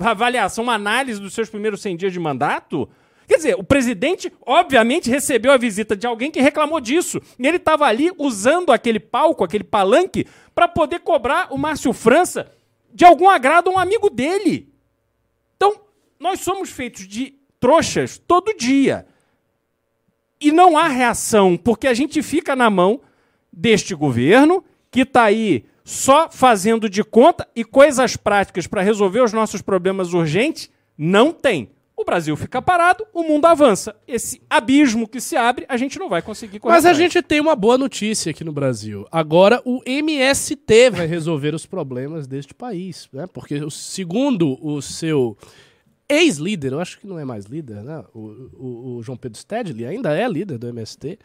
[0.00, 2.88] avaliação, uma análise dos seus primeiros 100 dias de mandato?
[3.26, 7.20] Quer dizer, o presidente, obviamente, recebeu a visita de alguém que reclamou disso.
[7.38, 12.50] E ele estava ali usando aquele palco, aquele palanque, para poder cobrar o Márcio França
[12.92, 14.72] de algum agrado a um amigo dele.
[15.56, 15.80] Então,
[16.20, 19.06] nós somos feitos de trouxas todo dia.
[20.40, 23.00] E não há reação, porque a gente fica na mão
[23.50, 29.32] deste governo, que está aí só fazendo de conta e coisas práticas para resolver os
[29.32, 33.94] nossos problemas urgentes, não tem o Brasil fica parado, o mundo avança.
[34.06, 36.74] Esse abismo que se abre, a gente não vai conseguir correr.
[36.74, 39.06] Mas a gente tem uma boa notícia aqui no Brasil.
[39.12, 43.26] Agora o MST vai resolver os problemas deste país, né?
[43.32, 45.36] Porque segundo o seu
[46.08, 48.04] ex-líder, eu acho que não é mais líder, né?
[48.12, 51.18] O, o, o, João Pedro Stedley ainda é líder do MST.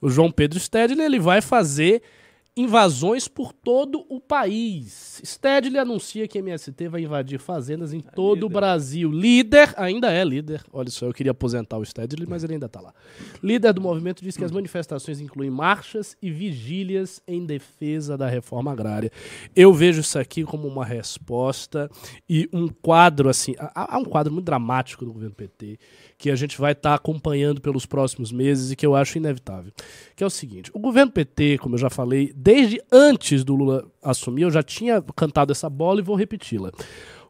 [0.00, 2.02] O João Pedro Stedley ele vai fazer
[2.54, 5.22] invasões por todo o país.
[5.24, 9.10] Stedley anuncia que MST vai invadir fazendas em todo o Brasil.
[9.10, 10.62] Líder, ainda é líder.
[10.70, 12.92] Olha só, eu queria aposentar o Stedley, mas ele ainda está lá.
[13.42, 18.70] Líder do movimento diz que as manifestações incluem marchas e vigílias em defesa da reforma
[18.70, 19.10] agrária.
[19.56, 21.90] Eu vejo isso aqui como uma resposta
[22.28, 25.78] e um quadro assim, há um quadro muito dramático do governo PT
[26.22, 29.72] que a gente vai estar tá acompanhando pelos próximos meses e que eu acho inevitável.
[30.14, 33.84] Que é o seguinte: o governo PT, como eu já falei, desde antes do Lula
[34.00, 36.70] assumir, eu já tinha cantado essa bola e vou repeti-la.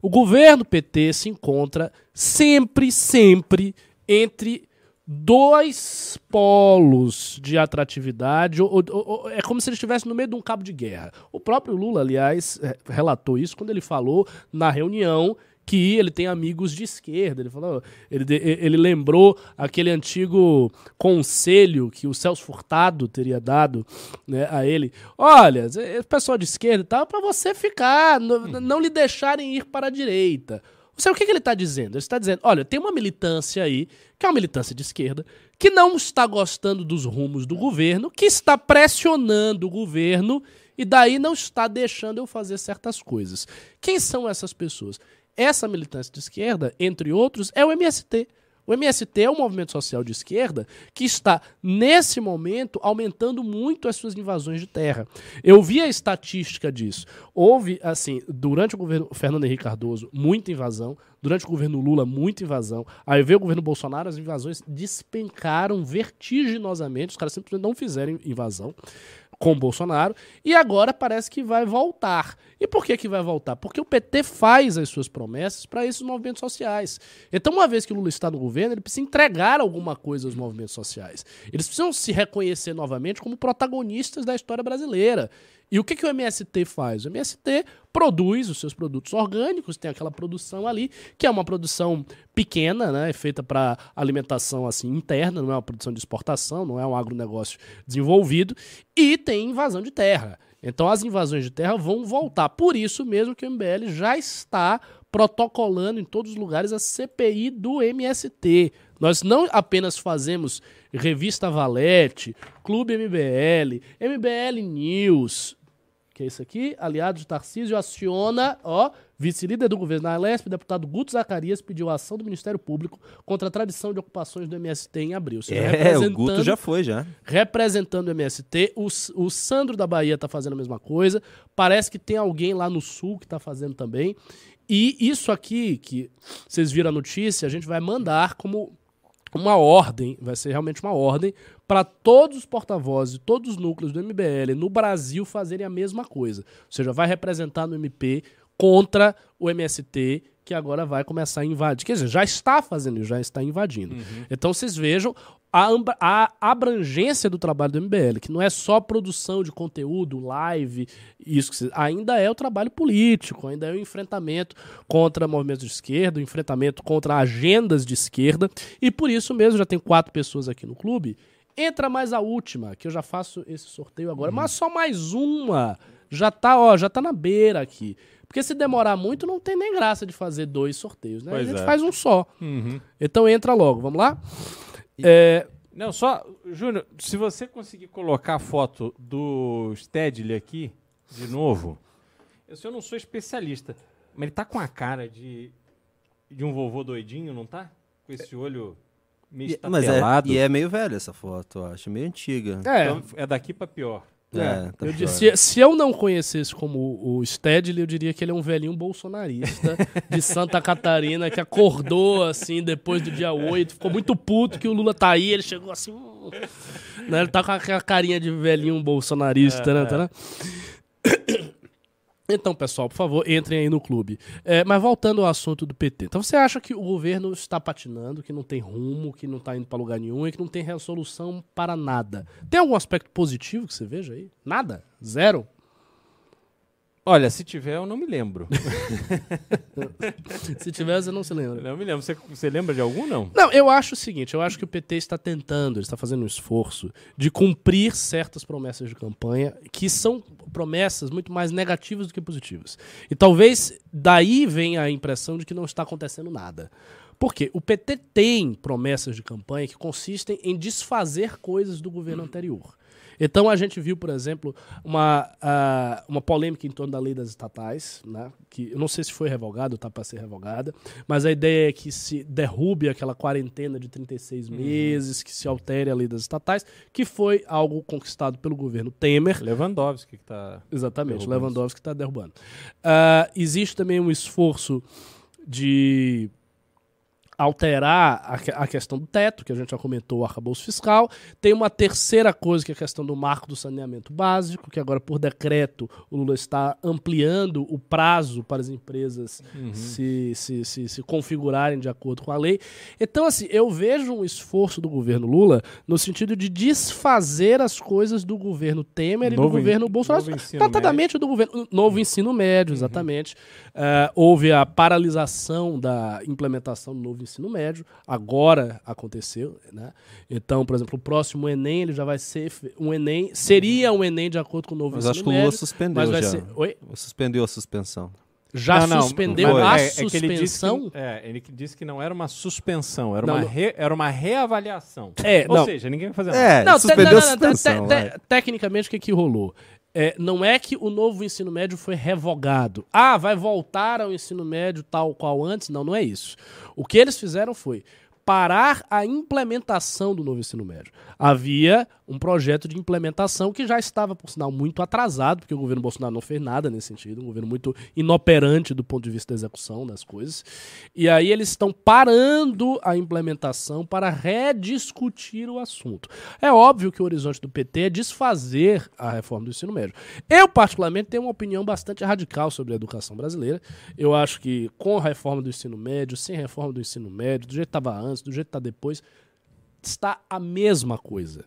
[0.03, 3.75] O governo PT se encontra sempre, sempre
[4.07, 4.69] entre
[5.07, 8.61] dois polos de atratividade.
[8.61, 11.11] Ou, ou, ou, é como se ele estivesse no meio de um cabo de guerra.
[11.33, 16.27] O próprio Lula, aliás, é, relatou isso quando ele falou na reunião que ele tem
[16.27, 17.43] amigos de esquerda.
[17.43, 23.87] Ele falou, ele, ele lembrou aquele antigo conselho que o Celso Furtado teria dado
[24.27, 24.93] né, a ele.
[25.17, 25.67] Olha,
[26.09, 30.63] pessoal de esquerda tá para você ficar, não, lhe deixarem ir para a direita.
[30.95, 31.93] Você, o que, que ele está dizendo?
[31.93, 35.25] Ele está dizendo: olha, tem uma militância aí, que é uma militância de esquerda,
[35.59, 40.43] que não está gostando dos rumos do governo, que está pressionando o governo
[40.77, 43.47] e daí não está deixando eu fazer certas coisas.
[43.81, 44.99] Quem são essas pessoas?
[45.37, 48.29] Essa militância de esquerda, entre outros, é o MST.
[48.65, 53.97] O MST é um movimento social de esquerda que está, nesse momento, aumentando muito as
[53.97, 55.07] suas invasões de terra.
[55.43, 57.05] Eu vi a estatística disso.
[57.35, 60.97] Houve, assim, durante o governo Fernando Henrique Cardoso, muita invasão.
[61.21, 62.85] Durante o governo Lula, muita invasão.
[63.07, 67.11] Aí veio o governo Bolsonaro, as invasões despencaram vertiginosamente.
[67.11, 68.75] Os caras simplesmente não fizeram invasão
[69.43, 72.37] com Bolsonaro e agora parece que vai voltar.
[72.61, 73.57] E por que, que vai voltar?
[73.57, 77.01] Porque o PT faz as suas promessas para esses movimentos sociais.
[77.33, 80.37] Então, uma vez que o Lula está no governo, ele precisa entregar alguma coisa aos
[80.37, 81.27] movimentos sociais.
[81.53, 85.29] Eles precisam se reconhecer novamente como protagonistas da história brasileira.
[85.73, 87.07] E o que, que o MST faz?
[87.07, 92.05] O MST produz os seus produtos orgânicos, tem aquela produção ali, que é uma produção
[92.35, 96.87] pequena, né, feita para alimentação assim interna, não é uma produção de exportação, não é
[96.87, 98.55] um agronegócio desenvolvido,
[98.95, 100.39] e tem invasão de terra.
[100.63, 102.51] Então as invasões de terra vão voltar.
[102.51, 104.79] Por isso mesmo que o MBL já está
[105.11, 108.73] protocolando em todos os lugares a CPI do MST.
[109.01, 110.61] Nós não apenas fazemos
[110.93, 115.57] Revista Valete, Clube MBL, MBL News,
[116.13, 120.87] que é isso aqui, aliado de Tarcísio, aciona, ó, vice-líder do governo da Alesp, deputado
[120.87, 125.01] Guto Zacarias, pediu a ação do Ministério Público contra a tradição de ocupações do MST
[125.01, 125.43] em abril.
[125.43, 127.07] Seja, é, o Guto já foi, já.
[127.23, 131.23] Representando o MST, o, o Sandro da Bahia está fazendo a mesma coisa,
[131.57, 134.17] parece que tem alguém lá no Sul que está fazendo também,
[134.69, 136.11] e isso aqui, que
[136.49, 138.77] vocês viram a notícia, a gente vai mandar como
[139.39, 141.33] uma ordem, vai ser realmente uma ordem,
[141.67, 146.43] para todos os porta-vozes, todos os núcleos do MBL no Brasil fazerem a mesma coisa.
[146.43, 148.23] Ou seja, vai representar no MP
[148.59, 151.85] contra o MST, que agora vai começar a invadir.
[151.85, 153.95] Quer dizer, já está fazendo, já está invadindo.
[153.95, 154.27] Uhum.
[154.31, 155.15] Então vocês vejam
[155.53, 155.69] a,
[156.01, 160.89] a, abrangência do trabalho do MBL, que não é só produção de conteúdo, live,
[161.25, 164.57] isso que ainda é o trabalho político, ainda é o enfrentamento
[164.89, 169.67] contra movimentos de esquerda, o enfrentamento contra agendas de esquerda, e por isso mesmo já
[169.67, 171.19] tem quatro pessoas aqui no clube.
[171.55, 174.37] Entra mais a última, que eu já faço esse sorteio agora, uhum.
[174.37, 175.79] mas só mais uma.
[176.09, 177.95] Já tá, ó, já tá na beira aqui.
[178.27, 181.33] Porque se demorar muito, não tem nem graça de fazer dois sorteios, né?
[181.33, 181.67] Pois a gente é.
[181.67, 182.27] faz um só.
[182.41, 182.81] Uhum.
[182.99, 184.19] Então entra logo, vamos lá?
[185.03, 185.47] É...
[185.73, 190.71] Não, só, Júnior, se você conseguir colocar a foto do Stedley aqui,
[191.11, 191.79] de novo,
[192.47, 193.75] eu, eu não sou especialista,
[194.15, 195.51] mas ele tá com a cara de,
[196.31, 197.73] de um vovô doidinho, não tá?
[198.05, 198.77] Com esse olho
[199.31, 202.61] meio e, Mas é, e é meio velha essa foto, eu acho, meio antiga.
[202.67, 204.07] É, então, é daqui para pior.
[204.35, 208.25] É, é, tá eu disse, se, eu não conhecesse como o Stedley, eu diria que
[208.25, 209.77] ele é um velhinho bolsonarista
[210.09, 214.73] de Santa Catarina que acordou assim depois do dia 8, ficou muito puto que o
[214.73, 215.93] Lula tá aí, ele chegou assim.
[215.93, 216.31] Hum,
[217.09, 219.85] né, ele tá com aquela carinha de velhinho bolsonarista, é, né?
[219.85, 220.11] Tá, né?
[222.35, 224.19] Então, pessoal, por favor, entrem aí no clube.
[224.45, 226.07] É, mas voltando ao assunto do PT.
[226.07, 229.57] Então, você acha que o governo está patinando, que não tem rumo, que não está
[229.57, 232.27] indo para lugar nenhum e que não tem resolução para nada?
[232.49, 234.31] Tem algum aspecto positivo que você veja aí?
[234.45, 234.85] Nada?
[235.05, 235.47] Zero?
[237.05, 238.47] Olha, se tiver, eu não me lembro.
[240.61, 241.61] se tiver, você não se lembra.
[241.61, 242.01] Não me lembro.
[242.01, 243.29] Você, você lembra de algum, não?
[243.35, 246.23] Não, eu acho o seguinte: eu acho que o PT está tentando, ele está fazendo
[246.23, 252.15] um esforço de cumprir certas promessas de campanha que são promessas muito mais negativas do
[252.15, 252.79] que positivas.
[253.11, 256.71] E talvez daí venha a impressão de que não está acontecendo nada.
[257.19, 262.77] Porque o PT tem promessas de campanha que consistem em desfazer coisas do governo anterior.
[263.19, 267.29] Então a gente viu, por exemplo, uma, uh, uma polêmica em torno da lei das
[267.29, 268.33] estatais, né?
[268.49, 270.75] que eu não sei se foi revogada ou está para ser revogada,
[271.07, 274.57] mas a ideia é que se derrube aquela quarentena de 36 uhum.
[274.57, 279.43] meses, que se altere a lei das estatais, que foi algo conquistado pelo governo Temer.
[279.43, 282.33] Lewandowski que está Exatamente, Lewandowski está derrubando.
[282.79, 284.83] Uh, existe também um esforço
[285.47, 286.31] de
[287.37, 291.09] alterar a, a, questão do teto, que a gente já comentou, o arcabouço fiscal.
[291.41, 295.01] Tem uma terceira coisa, que é a questão do marco do saneamento básico, que agora,
[295.01, 299.73] por decreto, o Lula está ampliando o prazo para as empresas uhum.
[299.73, 302.59] se, se, se, se, configurarem de acordo com a lei.
[303.01, 308.25] Então, assim, eu vejo um esforço do governo Lula no sentido de desfazer as coisas
[308.25, 310.25] do governo Temer novo e do governo Bolsonaro.
[310.59, 311.67] Tratadamente do governo.
[311.71, 313.35] Novo ensino médio, exatamente.
[313.75, 313.83] Uhum.
[313.83, 319.93] Uh, houve a paralisação da implementação do novo ensino ensino médio, agora aconteceu, né?
[320.31, 324.31] Então, por exemplo, o próximo Enem ele já vai ser um Enem, seria um Enem
[324.31, 326.23] de acordo com o novo mas ensino acho que o Lula suspendeu já.
[326.23, 326.45] Ser...
[326.55, 326.77] Oi?
[326.95, 328.13] Suspendeu a suspensão.
[328.55, 330.91] Já não, suspendeu não, a é, suspensão?
[330.93, 335.15] É, ele disse que não era uma suspensão, era, não, uma, re, era uma reavaliação.
[335.25, 335.65] É, Ou não.
[335.65, 336.43] seja, ninguém vai fazer nada.
[336.43, 337.89] É, não, suspendeu a suspensão.
[337.89, 339.55] Te, te, tecnicamente, o que, que rolou?
[339.95, 342.85] É, não é que o novo ensino médio foi revogado.
[342.91, 345.69] Ah, vai voltar ao ensino médio tal qual antes?
[345.69, 346.37] Não, não é isso.
[346.75, 347.85] O que eles fizeram foi
[348.25, 350.93] parar a implementação do novo ensino médio.
[351.19, 355.81] Havia um projeto de implementação que já estava, por sinal, muito atrasado, porque o governo
[355.81, 359.39] Bolsonaro não fez nada nesse sentido, um governo muito inoperante do ponto de vista da
[359.39, 360.45] execução das coisas.
[360.95, 366.09] E aí eles estão parando a implementação para rediscutir o assunto.
[366.41, 369.95] É óbvio que o horizonte do PT é desfazer a reforma do ensino médio.
[370.29, 373.61] Eu, particularmente, tenho uma opinião bastante radical sobre a educação brasileira.
[373.97, 377.55] Eu acho que com a reforma do ensino médio, sem reforma do ensino médio, do
[377.55, 379.03] jeito que estava antes, do jeito que está depois,
[379.83, 381.45] está a mesma coisa.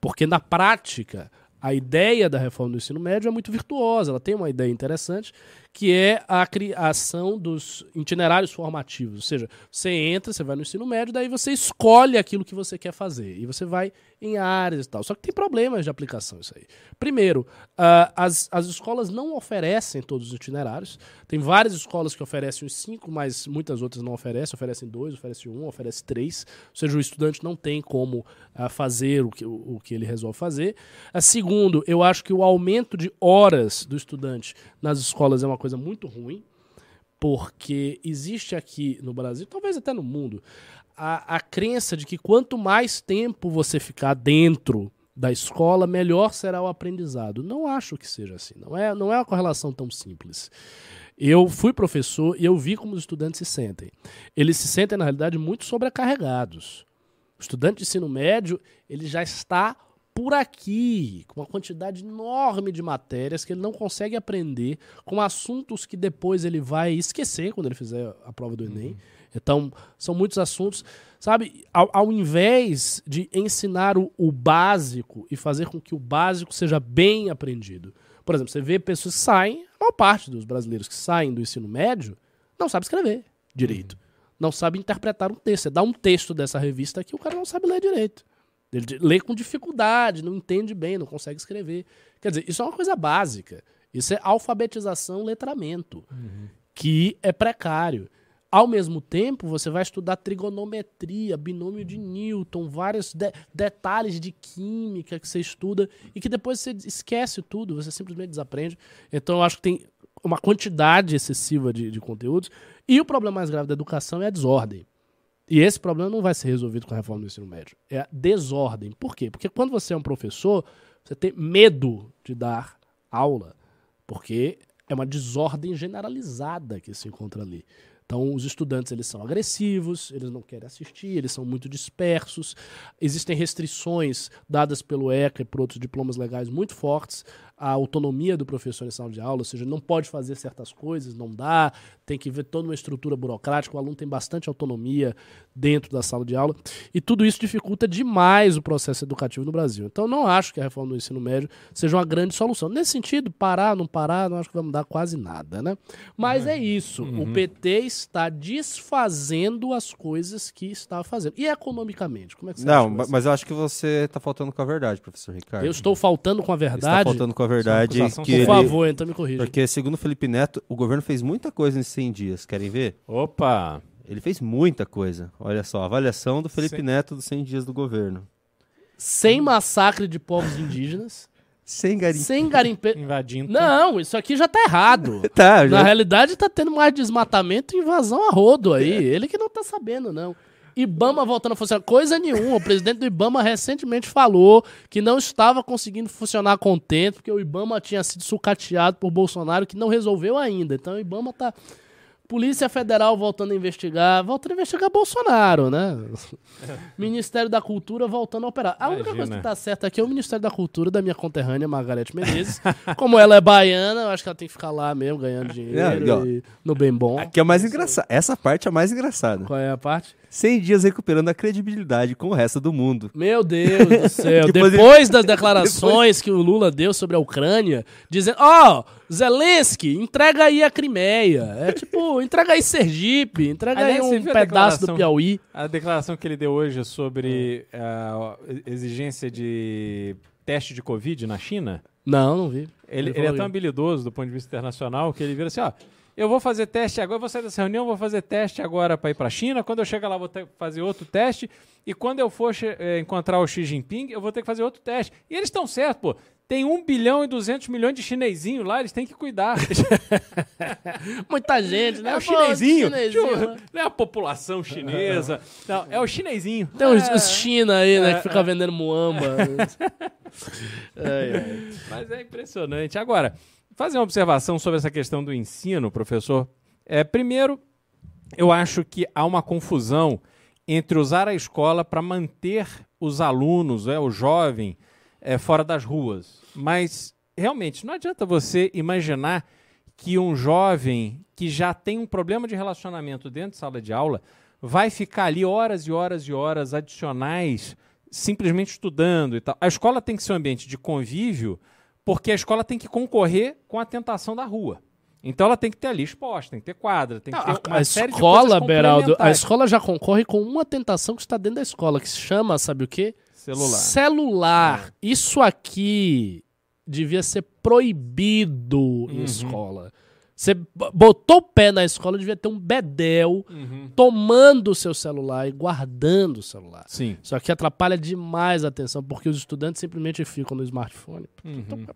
[0.00, 4.34] Porque na prática, a ideia da reforma do ensino médio é muito virtuosa, ela tem
[4.34, 5.32] uma ideia interessante,
[5.78, 9.14] que é a criação dos itinerários formativos.
[9.14, 12.76] Ou seja, você entra, você vai no ensino médio, daí você escolhe aquilo que você
[12.76, 13.38] quer fazer.
[13.38, 15.04] E você vai em áreas e tal.
[15.04, 16.66] Só que tem problemas de aplicação isso aí.
[16.98, 17.46] Primeiro,
[17.78, 20.98] uh, as, as escolas não oferecem todos os itinerários.
[21.28, 24.56] Tem várias escolas que oferecem os cinco, mas muitas outras não oferecem.
[24.56, 26.44] Oferecem dois, oferecem um, oferecem três.
[26.70, 28.26] Ou seja, o estudante não tem como
[28.58, 30.74] uh, fazer o que, o, o, que ele resolve fazer.
[31.14, 35.58] Uh, segundo, eu acho que o aumento de horas do estudante nas escolas é uma
[35.58, 36.42] coisa muito ruim,
[37.20, 40.42] porque existe aqui no Brasil, talvez até no mundo,
[40.96, 46.62] a, a crença de que quanto mais tempo você ficar dentro da escola, melhor será
[46.62, 47.42] o aprendizado.
[47.42, 48.54] Não acho que seja assim.
[48.56, 50.48] Não é, não é uma correlação tão simples.
[51.18, 53.90] Eu fui professor e eu vi como os estudantes se sentem.
[54.36, 56.86] Eles se sentem, na realidade, muito sobrecarregados.
[57.36, 59.76] O estudante de ensino médio, ele já está
[60.18, 65.86] por aqui, com uma quantidade enorme de matérias que ele não consegue aprender, com assuntos
[65.86, 68.88] que depois ele vai esquecer quando ele fizer a prova do Enem.
[68.88, 68.96] Uhum.
[69.36, 70.84] Então, são muitos assuntos.
[71.20, 76.52] Sabe, ao, ao invés de ensinar o, o, básico e fazer com que o básico
[76.52, 77.94] seja bem aprendido.
[78.24, 81.40] Por exemplo, você vê pessoas que saem, a maior parte dos brasileiros que saem do
[81.40, 82.18] ensino médio
[82.58, 83.92] não sabe escrever direito.
[83.92, 83.98] Uhum.
[84.40, 85.62] Não sabe interpretar um texto.
[85.62, 88.26] Você dá um texto dessa revista aqui, o cara não sabe ler direito.
[88.72, 91.86] Ele lê com dificuldade, não entende bem, não consegue escrever.
[92.20, 93.62] Quer dizer, isso é uma coisa básica.
[93.92, 96.48] Isso é alfabetização, letramento, uhum.
[96.74, 98.10] que é precário.
[98.50, 105.18] Ao mesmo tempo, você vai estudar trigonometria, binômio de Newton, vários de detalhes de química
[105.18, 108.78] que você estuda e que depois você esquece tudo, você simplesmente desaprende.
[109.12, 109.82] Então, eu acho que tem
[110.24, 112.50] uma quantidade excessiva de, de conteúdos.
[112.86, 114.86] E o problema mais grave da educação é a desordem.
[115.50, 117.76] E esse problema não vai ser resolvido com a reforma do ensino médio.
[117.88, 118.92] É a desordem.
[118.92, 119.30] Por quê?
[119.30, 120.64] Porque quando você é um professor,
[121.04, 122.78] você tem medo de dar
[123.10, 123.56] aula,
[124.06, 124.58] porque
[124.88, 127.64] é uma desordem generalizada que se encontra ali.
[128.04, 132.56] Então, os estudantes eles são agressivos, eles não querem assistir, eles são muito dispersos.
[132.98, 137.22] Existem restrições dadas pelo ECA e por outros diplomas legais muito fortes
[137.58, 141.16] a autonomia do professor em sala de aula, ou seja, não pode fazer certas coisas,
[141.16, 141.72] não dá,
[142.06, 145.14] tem que ver toda uma estrutura burocrática, o aluno tem bastante autonomia
[145.54, 146.54] dentro da sala de aula,
[146.94, 149.86] e tudo isso dificulta demais o processo educativo no Brasil.
[149.86, 152.68] Então, não acho que a reforma do ensino médio seja uma grande solução.
[152.68, 155.76] Nesse sentido, parar, não parar, não acho que vai mudar quase nada, né?
[156.16, 157.22] Mas é isso, uhum.
[157.22, 161.34] o PT está desfazendo as coisas que estava fazendo.
[161.36, 164.62] E economicamente, como é que você Não, mas eu acho que você está faltando com
[164.62, 165.64] a verdade, professor Ricardo.
[165.64, 166.78] Eu estou faltando com a verdade.
[166.78, 168.00] Está faltando com a verdade.
[168.24, 169.38] Que Por favor, então me corrija.
[169.38, 172.46] Porque, segundo o Felipe Neto, o governo fez muita coisa nesses 100 dias.
[172.46, 172.96] Querem ver?
[173.06, 173.82] Opa!
[174.08, 175.30] Ele fez muita coisa.
[175.40, 176.80] Olha só, avaliação do Felipe.
[176.82, 178.26] Neto dos 100 dias do governo.
[178.96, 181.28] sem massacre de povos indígenas,
[181.64, 182.24] Sem garimpo.
[182.24, 182.94] sem garimpe...
[182.96, 183.52] Invadindo.
[183.52, 185.22] Não, isso aqui já tá errado.
[185.34, 185.82] Tá, Na já.
[185.82, 188.90] realidade, tá tendo mais desmatamento e invasão a rodo aí.
[188.90, 190.34] Ele que não tá sabendo, não.
[190.78, 191.82] Ibama voltando a funcionar.
[191.82, 192.56] Coisa nenhuma.
[192.56, 197.80] O presidente do Ibama recentemente falou que não estava conseguindo funcionar contente, porque o Ibama
[197.80, 200.76] tinha sido sucateado por Bolsonaro, que não resolveu ainda.
[200.76, 201.52] Então o Ibama tá.
[202.28, 205.98] Polícia Federal voltando a investigar, voltando a investigar Bolsonaro, né?
[206.98, 208.76] Ministério da Cultura voltando a operar.
[208.78, 209.16] A única Imagina.
[209.16, 212.60] coisa que tá certa aqui é o Ministério da Cultura da minha conterrânea, Margarete Menezes.
[212.98, 216.26] Como ela é baiana, eu acho que ela tem que ficar lá mesmo, ganhando dinheiro
[216.26, 217.18] e e no bem bom.
[217.18, 218.04] Aqui é o mais engraçado.
[218.10, 219.46] Essa parte é a mais engraçada.
[219.46, 220.14] Qual é a parte?
[220.30, 223.10] 100 dias recuperando a credibilidade com o resto do mundo.
[223.14, 224.46] Meu Deus do céu.
[224.52, 229.94] Depois Depois, ele- das declarações que o Lula deu sobre a Ucrânia, dizendo: Ó, Zelensky,
[229.94, 231.56] entrega aí a Crimeia.
[231.60, 234.96] É tipo, entrega aí Sergipe, entrega Aliás, aí um pedaço do declaração?
[234.96, 235.40] Piauí.
[235.52, 240.14] A declaração que ele deu hoje sobre a exigência de
[240.44, 242.68] teste de Covid na China, Não, não vi.
[242.88, 245.70] ele, ele é tão habilidoso do ponto de vista internacional que ele vira assim, ó,
[246.18, 249.10] eu vou fazer teste agora, eu vou sair dessa reunião, vou fazer teste agora para
[249.10, 251.48] ir para a China, quando eu chegar lá vou ter que fazer outro teste,
[251.86, 254.80] e quando eu for eh, encontrar o Xi Jinping, eu vou ter que fazer outro
[254.82, 255.12] teste.
[255.30, 256.16] E eles estão certos, pô.
[256.48, 259.56] Tem 1 bilhão e 200 milhões de chinesinhos lá, eles têm que cuidar.
[261.30, 262.10] Muita gente, né?
[262.10, 262.88] É o chinesinho.
[262.88, 265.40] chinesinho, Tipo, não é a população chinesa.
[265.68, 266.66] Não, é o chinesinho.
[266.76, 269.36] Tem os, É, os China aí, né, que fica vendendo muamba.
[270.96, 271.68] Ai, ai.
[271.90, 272.98] Mas é impressionante.
[272.98, 273.34] Agora,
[273.78, 276.48] fazer uma observação sobre essa questão do ensino, professor.
[276.84, 277.60] É, primeiro,
[278.36, 280.20] eu acho que há uma confusão
[280.66, 282.66] entre usar a escola para manter
[282.98, 284.76] os alunos, é, o jovem,
[285.20, 286.42] é, fora das ruas.
[286.56, 289.46] Mas, realmente, não adianta você imaginar
[289.96, 294.20] que um jovem que já tem um problema de relacionamento dentro de sala de aula
[294.60, 297.76] vai ficar ali horas e horas e horas adicionais
[298.10, 299.56] simplesmente estudando e tal.
[299.60, 301.60] A escola tem que ser um ambiente de convívio
[302.08, 304.80] porque a escola tem que concorrer com a tentação da rua.
[305.22, 307.76] Então ela tem que ter ali exposta, tem que ter quadra, tem que ter uma
[307.80, 311.36] A série de escola, coisas Beraldo, a escola já concorre com uma tentação que está
[311.36, 313.14] dentro da escola, que se chama, sabe o quê?
[313.34, 313.76] Celular.
[313.76, 313.80] É.
[313.80, 314.94] Celular.
[315.02, 316.42] Isso aqui
[316.86, 319.10] devia ser proibido Uhum.
[319.10, 319.92] em escola.
[320.38, 320.54] Você
[320.94, 323.90] botou o pé na escola, devia ter um bedel Uhum.
[323.96, 326.84] tomando o seu celular e guardando o celular.
[326.86, 327.16] Sim.
[327.20, 331.26] Isso aqui atrapalha demais a atenção, porque os estudantes simplesmente ficam no smartphone.
[331.44, 331.86] Uhum.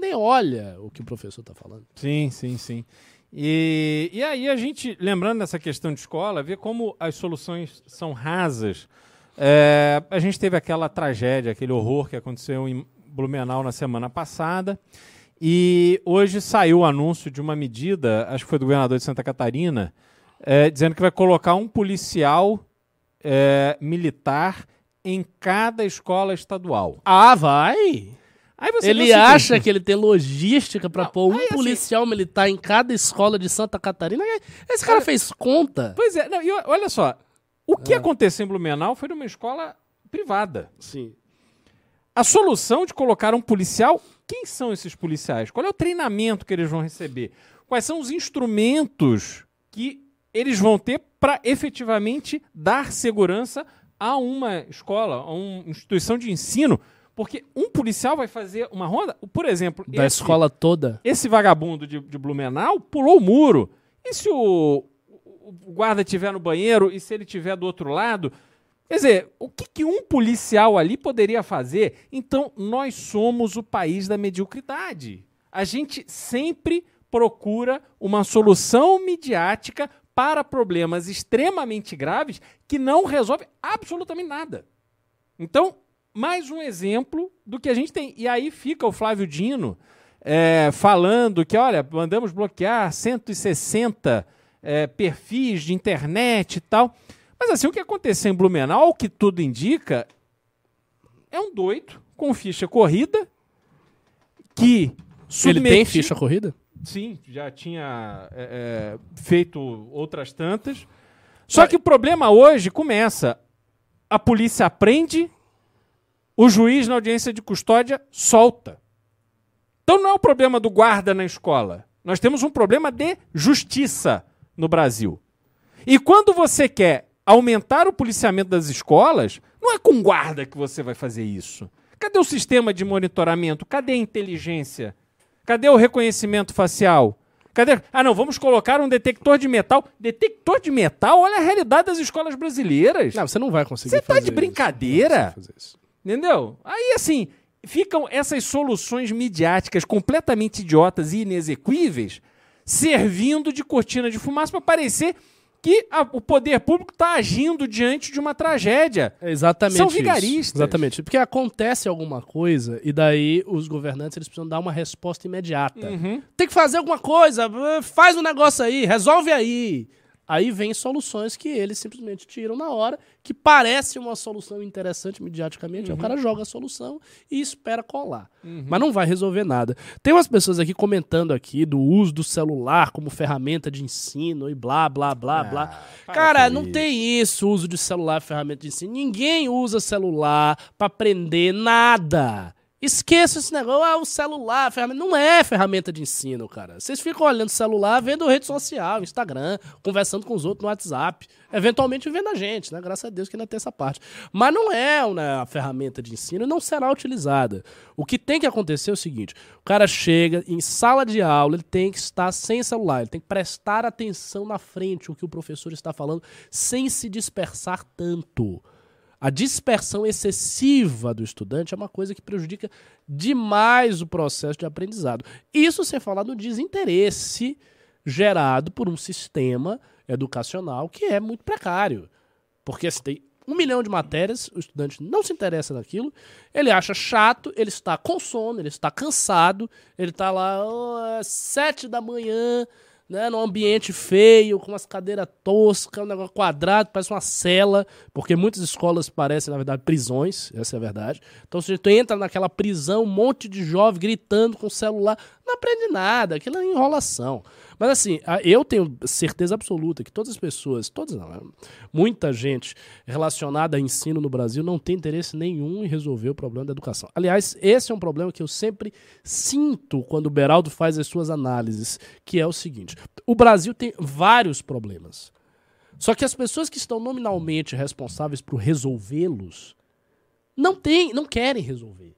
[0.00, 1.84] Nem olha o que o professor está falando.
[1.94, 2.82] Sim, sim, sim.
[3.30, 8.14] E, e aí a gente, lembrando dessa questão de escola, vê como as soluções são
[8.14, 8.88] rasas.
[9.36, 14.80] É, a gente teve aquela tragédia, aquele horror que aconteceu em Blumenau na semana passada.
[15.40, 19.22] E hoje saiu o anúncio de uma medida, acho que foi do governador de Santa
[19.22, 19.92] Catarina,
[20.40, 22.64] é, dizendo que vai colocar um policial
[23.22, 24.66] é, militar
[25.04, 26.98] em cada escola estadual.
[27.04, 28.08] Ah, vai!
[28.82, 32.94] Ele acha que ele tem logística Não, pôr um aí, assim- policial militar em cada
[32.94, 34.24] escola de Santa Catarina.
[34.70, 35.92] Esse cara fez conta.
[35.96, 37.18] Pois é, não, e olha só.
[37.66, 39.74] O que aconteceu em Blumenau foi numa escola
[40.10, 40.70] privada.
[40.78, 41.12] Sim.
[42.14, 45.50] A solução de colocar um policial, quem são esses policiais?
[45.50, 47.30] Qual é o treinamento que eles vão receber?
[47.66, 50.00] Quais são os instrumentos que
[50.32, 53.66] eles vão ter para efetivamente dar segurança
[53.98, 56.80] a uma escola, a uma instituição de ensino?
[57.14, 61.00] Porque um policial vai fazer uma ronda, por exemplo, Da esse- escola toda.
[61.04, 63.70] esse vagabundo de, de Blumenau pulou o muro.
[64.04, 64.84] E se o,
[65.40, 68.32] o guarda estiver no banheiro e se ele estiver do outro lado?
[68.88, 72.06] Quer dizer, o que, que um policial ali poderia fazer?
[72.12, 75.26] Então, nós somos o país da mediocridade.
[75.50, 84.28] A gente sempre procura uma solução midiática para problemas extremamente graves que não resolve absolutamente
[84.28, 84.66] nada.
[85.38, 85.76] Então,
[86.12, 88.14] mais um exemplo do que a gente tem.
[88.16, 89.76] E aí fica o Flávio Dino
[90.20, 94.26] é, falando que, olha, mandamos bloquear 160
[94.62, 96.94] é, perfis de internet e tal.
[97.46, 100.08] Mas assim, o que aconteceu em Blumenau, o que tudo indica,
[101.30, 103.28] é um doido com ficha corrida
[104.54, 104.96] que Ele
[105.28, 106.54] submeti- tem ficha corrida?
[106.82, 110.86] Sim, já tinha é, é, feito outras tantas.
[111.46, 113.38] Só que o problema hoje começa.
[114.08, 115.30] A polícia aprende,
[116.34, 118.80] o juiz na audiência de custódia solta.
[119.82, 121.84] Então não é o problema do guarda na escola.
[122.02, 124.24] Nós temos um problema de justiça
[124.56, 125.20] no Brasil.
[125.86, 130.82] E quando você quer aumentar o policiamento das escolas, não é com guarda que você
[130.82, 131.70] vai fazer isso.
[131.98, 133.64] Cadê o sistema de monitoramento?
[133.64, 134.94] Cadê a inteligência?
[135.46, 137.18] Cadê o reconhecimento facial?
[137.54, 137.80] Cadê?
[137.92, 139.84] Ah, não, vamos colocar um detector de metal.
[139.98, 141.20] Detector de metal?
[141.20, 143.14] Olha a realidade das escolas brasileiras.
[143.14, 144.34] Não, você não vai conseguir Você tá fazer de isso.
[144.34, 145.34] brincadeira?
[146.04, 146.58] Entendeu?
[146.64, 147.28] Aí, assim,
[147.64, 152.20] ficam essas soluções midiáticas completamente idiotas e inexequíveis
[152.66, 155.14] servindo de cortina de fumaça para parecer
[155.64, 159.14] que a- o poder público está agindo diante de uma tragédia.
[159.18, 159.96] É exatamente São isso.
[159.96, 160.60] vigaristas.
[160.60, 161.02] Exatamente.
[161.02, 165.88] Porque acontece alguma coisa e daí os governantes eles precisam dar uma resposta imediata.
[165.88, 166.20] Uhum.
[166.36, 167.44] Tem que fazer alguma coisa,
[167.78, 169.88] eh, faz um negócio aí, resolve aí.
[170.26, 175.90] Aí vem soluções que eles simplesmente tiram na hora, que parece uma solução interessante mediaticamente,
[175.90, 177.00] aí o cara joga a solução
[177.30, 178.30] e espera colar.
[178.68, 179.76] Mas não vai resolver nada.
[180.02, 184.54] Tem umas pessoas aqui comentando aqui do uso do celular como ferramenta de ensino e
[184.54, 185.84] blá, blá, blá, blá.
[186.06, 188.92] Cara, não tem isso, uso de celular ferramenta de ensino.
[188.92, 192.54] Ninguém usa celular pra aprender nada.
[192.84, 194.98] Esqueça esse negócio, ah, o celular, ferramenta.
[194.98, 196.78] Não é ferramenta de ensino, cara.
[196.78, 201.26] Vocês ficam olhando o celular, vendo rede social, Instagram, conversando com os outros no WhatsApp.
[201.50, 202.82] Eventualmente vendo a gente, né?
[202.82, 204.00] Graças a Deus que ainda tem essa parte.
[204.30, 207.64] Mas não é uma ferramenta de ensino não será utilizada.
[207.96, 211.56] O que tem que acontecer é o seguinte: o cara chega em sala de aula,
[211.56, 215.24] ele tem que estar sem celular, ele tem que prestar atenção na frente, o que
[215.24, 218.62] o professor está falando, sem se dispersar tanto.
[219.24, 222.70] A dispersão excessiva do estudante é uma coisa que prejudica
[223.08, 225.24] demais o processo de aprendizado.
[225.50, 227.56] Isso sem falar no desinteresse
[228.04, 232.06] gerado por um sistema educacional que é muito precário.
[232.66, 236.12] Porque se tem um milhão de matérias, o estudante não se interessa naquilo,
[236.52, 241.28] ele acha chato, ele está com sono, ele está cansado, ele está lá ó, às
[241.28, 242.66] sete da manhã,
[243.08, 248.34] né, num ambiente feio, com umas cadeiras toscas, um negócio quadrado, parece uma cela, porque
[248.34, 251.20] muitas escolas parecem, na verdade, prisões, essa é a verdade.
[251.46, 255.54] Então, se tu entra naquela prisão, um monte de jovem gritando com o celular, não
[255.54, 257.42] aprende nada, aquilo é enrolação.
[257.78, 261.40] Mas assim, eu tenho certeza absoluta que todas as pessoas, todas não, né,
[261.92, 262.74] muita gente
[263.06, 267.08] relacionada a ensino no Brasil não tem interesse nenhum em resolver o problema da educação.
[267.14, 271.30] Aliás, esse é um problema que eu sempre sinto quando o Beraldo faz as suas
[271.30, 272.96] análises, que é o seguinte:
[273.26, 275.32] o Brasil tem vários problemas.
[275.98, 279.76] Só que as pessoas que estão nominalmente responsáveis por resolvê-los
[280.56, 282.14] não tem, não querem resolver.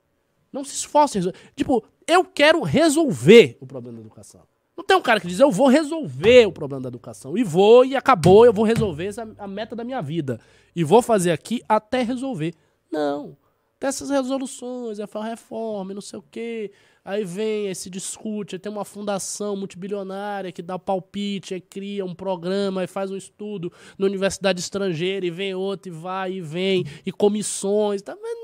[0.53, 1.23] Não se esforcem.
[1.55, 4.43] Tipo, eu quero resolver o problema da educação.
[4.77, 7.37] Não tem um cara que diz, eu vou resolver o problema da educação.
[7.37, 10.39] E vou, e acabou, eu vou resolver essa a meta da minha vida.
[10.75, 12.55] E vou fazer aqui até resolver.
[12.93, 13.37] Não.
[13.79, 16.71] Tem essas resoluções, é reforma, não sei o quê.
[17.05, 22.05] Aí vem, aí se discute, aí tem uma fundação multibilionária que dá palpite, aí cria
[22.05, 26.41] um programa, aí faz um estudo na universidade estrangeira, e vem outro, e vai, e
[26.41, 28.17] vem, e comissões, tá?
[28.21, 28.37] Mas,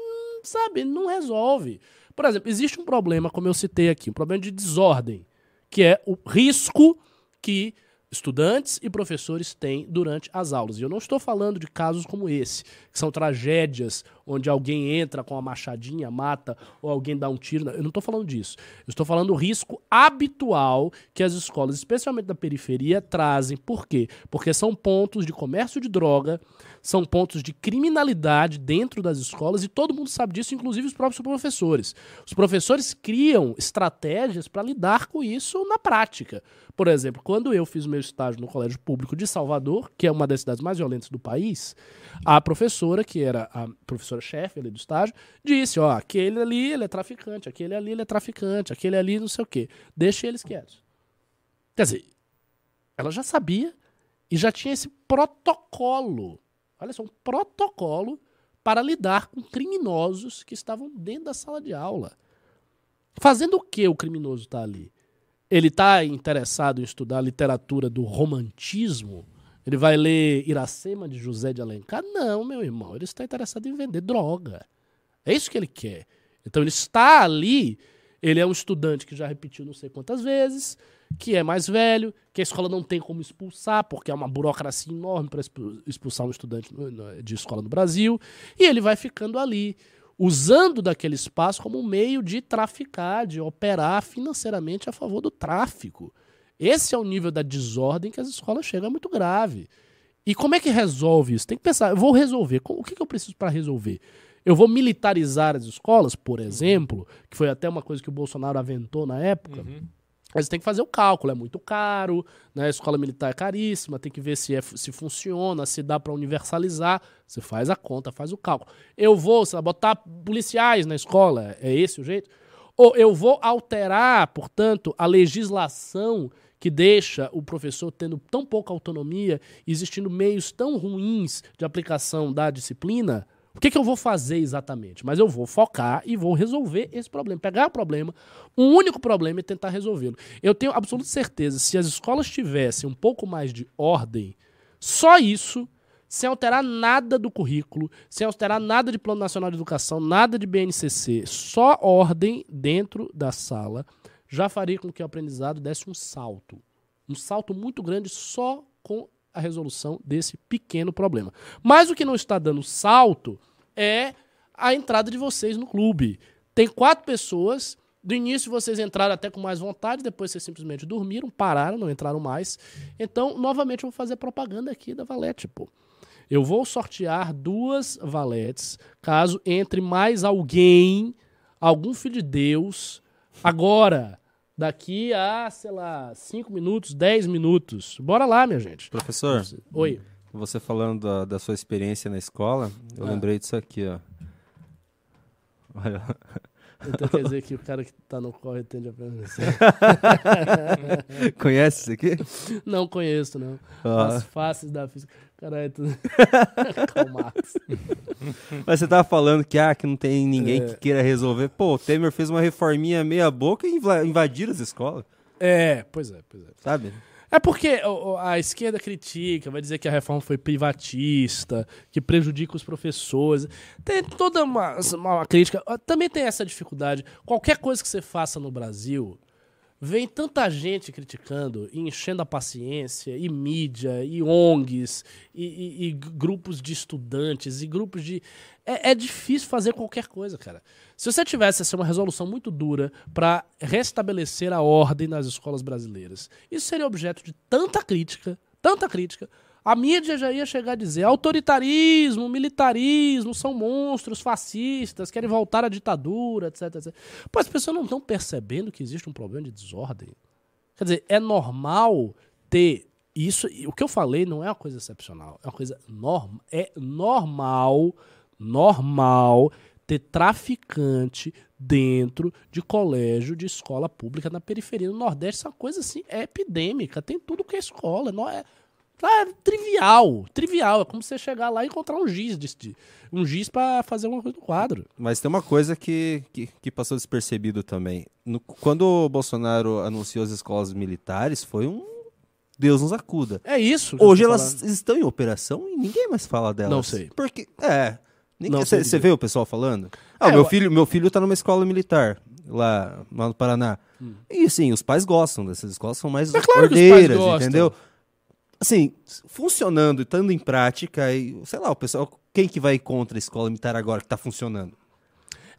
[0.45, 1.80] sabe, não resolve.
[2.14, 5.26] Por exemplo, existe um problema, como eu citei aqui, um problema de desordem,
[5.73, 6.99] que é o risco
[7.41, 7.75] que
[8.11, 10.79] estudantes e professores têm durante as aulas.
[10.79, 15.23] E eu não estou falando de casos como esse, que são tragédias onde alguém entra
[15.23, 17.68] com uma machadinha, mata, ou alguém dá um tiro.
[17.70, 18.57] Eu não estou falando disso.
[18.87, 23.57] Eu estou falando do risco habitual que as escolas, especialmente da periferia, trazem.
[23.57, 24.09] Por quê?
[24.31, 26.41] Porque são pontos de comércio de droga,
[26.81, 31.20] são pontos de criminalidade dentro das escolas e todo mundo sabe disso, inclusive os próprios
[31.20, 31.95] professores.
[32.27, 36.43] Os professores criam estratégias para lidar com isso na prática.
[36.77, 40.27] Por exemplo, quando eu fiz meu estágio no Colégio Público de Salvador, que é uma
[40.27, 41.77] das cidades mais violentas do país,
[42.25, 43.68] a professora, que era a
[44.13, 48.05] professora-chefe ali do estágio, disse: Ó, aquele ali ele é traficante, aquele ali ele é
[48.05, 49.69] traficante, aquele ali não sei o quê.
[49.97, 50.83] Deixe eles quietos.
[51.75, 52.05] Quer dizer,
[52.97, 53.75] ela já sabia
[54.31, 56.39] e já tinha esse protocolo.
[56.79, 58.21] Olha só, um protocolo
[58.63, 62.17] para lidar com criminosos que estavam dentro da sala de aula.
[63.21, 64.93] Fazendo o que o criminoso está ali?
[65.51, 69.27] Ele está interessado em estudar a literatura do romantismo?
[69.67, 72.03] Ele vai ler Iracema de José de Alencar?
[72.03, 72.97] Não, meu irmão.
[72.97, 74.67] Ele está interessado em vender droga.
[75.25, 76.07] É isso que ele quer.
[76.45, 77.79] Então ele está ali.
[78.21, 80.79] Ele é um estudante que já repetiu não sei quantas vezes,
[81.19, 84.93] que é mais velho, que a escola não tem como expulsar, porque é uma burocracia
[84.93, 85.41] enorme para
[85.87, 86.71] expulsar um estudante
[87.23, 88.21] de escola no Brasil.
[88.57, 89.77] E ele vai ficando ali,
[90.17, 96.15] usando daquele espaço como um meio de traficar, de operar financeiramente a favor do tráfico.
[96.59, 99.69] Esse é o nível da desordem que as escolas chegam, é muito grave.
[100.25, 101.47] E como é que resolve isso?
[101.47, 102.61] Tem que pensar, eu vou resolver.
[102.65, 104.01] O que, que eu preciso para resolver?
[104.45, 108.59] Eu vou militarizar as escolas, por exemplo, que foi até uma coisa que o Bolsonaro
[108.59, 109.65] aventou na época.
[110.35, 112.25] Mas tem que fazer o cálculo, é muito caro,
[112.55, 112.67] né?
[112.67, 116.13] A escola militar é caríssima, tem que ver se, é, se funciona, se dá para
[116.13, 117.03] universalizar.
[117.27, 118.71] Você faz a conta, faz o cálculo.
[118.97, 122.31] Eu vou, sei lá, botar policiais na escola, é esse o jeito?
[122.83, 126.28] Ou eu vou alterar, portanto, a legislação
[126.59, 132.51] que deixa o professor tendo tão pouca autonomia, existindo meios tão ruins de aplicação da
[132.51, 133.24] disciplina,
[133.55, 135.07] o que, que eu vou fazer exatamente?
[135.07, 137.41] Mas eu vou focar e vou resolver esse problema.
[137.41, 138.12] Pegar o problema,
[138.59, 140.16] um único problema e tentar resolvê-lo.
[140.43, 144.35] Eu tenho absoluta certeza, se as escolas tivessem um pouco mais de ordem,
[144.80, 145.68] só isso,
[146.13, 150.47] sem alterar nada do currículo, sem alterar nada de Plano Nacional de Educação, nada de
[150.47, 153.87] BNCC, só ordem dentro da sala,
[154.29, 156.63] já faria com que o aprendizado desse um salto.
[157.09, 161.33] Um salto muito grande só com a resolução desse pequeno problema.
[161.63, 163.41] Mas o que não está dando salto
[163.75, 164.15] é
[164.53, 166.21] a entrada de vocês no clube.
[166.55, 167.79] Tem quatro pessoas.
[168.05, 172.21] Do início vocês entraram até com mais vontade, depois vocês simplesmente dormiram, pararam, não entraram
[172.21, 172.59] mais.
[172.99, 175.71] Então, novamente, eu vou fazer propaganda aqui da Valete, pô.
[176.33, 181.14] Eu vou sortear duas valetes, caso entre mais alguém,
[181.61, 183.03] algum filho de Deus,
[183.45, 184.18] agora,
[184.57, 187.99] daqui a, sei lá, 5 minutos, 10 minutos.
[188.01, 188.89] Bora lá, minha gente.
[188.89, 190.01] Professor, Oi.
[190.33, 193.11] você falando da, da sua experiência na escola, eu Ah.
[193.11, 193.99] lembrei disso aqui, ó.
[195.74, 196.03] Olha,
[196.89, 199.45] Então quer dizer que o cara que tá no corre tende a permanecer.
[201.39, 202.62] conhece isso aqui?
[202.66, 203.61] Não conheço, não.
[203.85, 204.07] Ah.
[204.16, 205.12] As faces da física.
[205.43, 205.99] Caralho, tudo.
[206.95, 207.55] Karl Marx.
[208.64, 210.66] Mas você tava falando que, ah, que não tem ninguém É.
[210.66, 211.49] que queira resolver.
[211.49, 215.05] Pô, o Temer fez uma reforminha meia boca e inva- invadiram as escolas,
[215.40, 216.51] É, pois é, pois é.
[216.61, 216.93] sabe?
[217.28, 217.80] É porque
[218.20, 223.49] a esquerda critica, vai dizer que a reforma foi privatista, que prejudica os professores.
[223.84, 225.61] Tem toda uma, uma crítica.
[225.66, 227.05] Ah, Também tem essa dificuldade.
[227.24, 229.18] Qualquer coisa que você faça no Brasil,
[229.85, 235.05] vem tanta gente criticando e enchendo a paciência, e mídia, e ONGs,
[235.35, 238.22] e, e- e grupos de estudantes, e grupos de.
[238.64, 240.62] É, é difícil fazer qualquer coisa, cara.
[240.97, 246.30] Se você tivesse assim, uma resolução muito dura para restabelecer a ordem nas escolas brasileiras,
[246.49, 249.28] isso seria objeto de tanta crítica, tanta crítica.
[249.65, 255.69] A mídia já ia chegar a dizer autoritarismo, militarismo, são monstros fascistas, querem voltar à
[255.69, 256.95] ditadura, etc, etc.
[257.31, 260.09] Pô, as pessoas não estão percebendo que existe um problema de desordem.
[260.77, 262.15] Quer dizer, é normal
[262.51, 263.47] ter isso.
[263.67, 266.41] O que eu falei não é uma coisa excepcional, é uma coisa normal.
[266.51, 267.95] É normal,
[268.39, 269.53] normal
[269.87, 275.41] ter traficante dentro de colégio, de escola pública na periferia do Nordeste.
[275.41, 277.03] Isso é coisa assim, é epidêmica.
[277.03, 278.11] Tem tudo que é escola.
[278.11, 278.43] Não é,
[279.03, 280.24] é trivial.
[280.34, 280.82] Trivial.
[280.82, 282.76] É como você chegar lá e encontrar um giz, de,
[283.12, 284.84] um giz para fazer alguma coisa no quadro.
[284.99, 288.07] Mas tem uma coisa que, que, que passou despercebido também.
[288.24, 291.84] No- quando o Bolsonaro anunciou as escolas militares, foi um
[292.59, 293.40] Deus nos acuda.
[293.45, 293.97] É isso.
[293.99, 296.70] Hoje elas estão em operação e ninguém mais fala delas.
[296.70, 297.11] Não sei.
[297.16, 297.99] Porque, é.
[298.61, 299.88] Você vê o pessoal falando?
[300.20, 303.78] Ah, É, meu, eu- filho, meu filho tá numa escola militar, lá, lá no Paraná.
[304.30, 306.38] E sim, os pais gostam dessas escolas, são mais Hum.
[306.38, 307.72] É claro ordeiras, entendeu?
[308.63, 308.93] Assim,
[309.27, 312.09] funcionando e estando em prática, e, sei lá, o pessoal.
[312.33, 314.79] Quem que vai contra a escola militar agora que tá funcionando?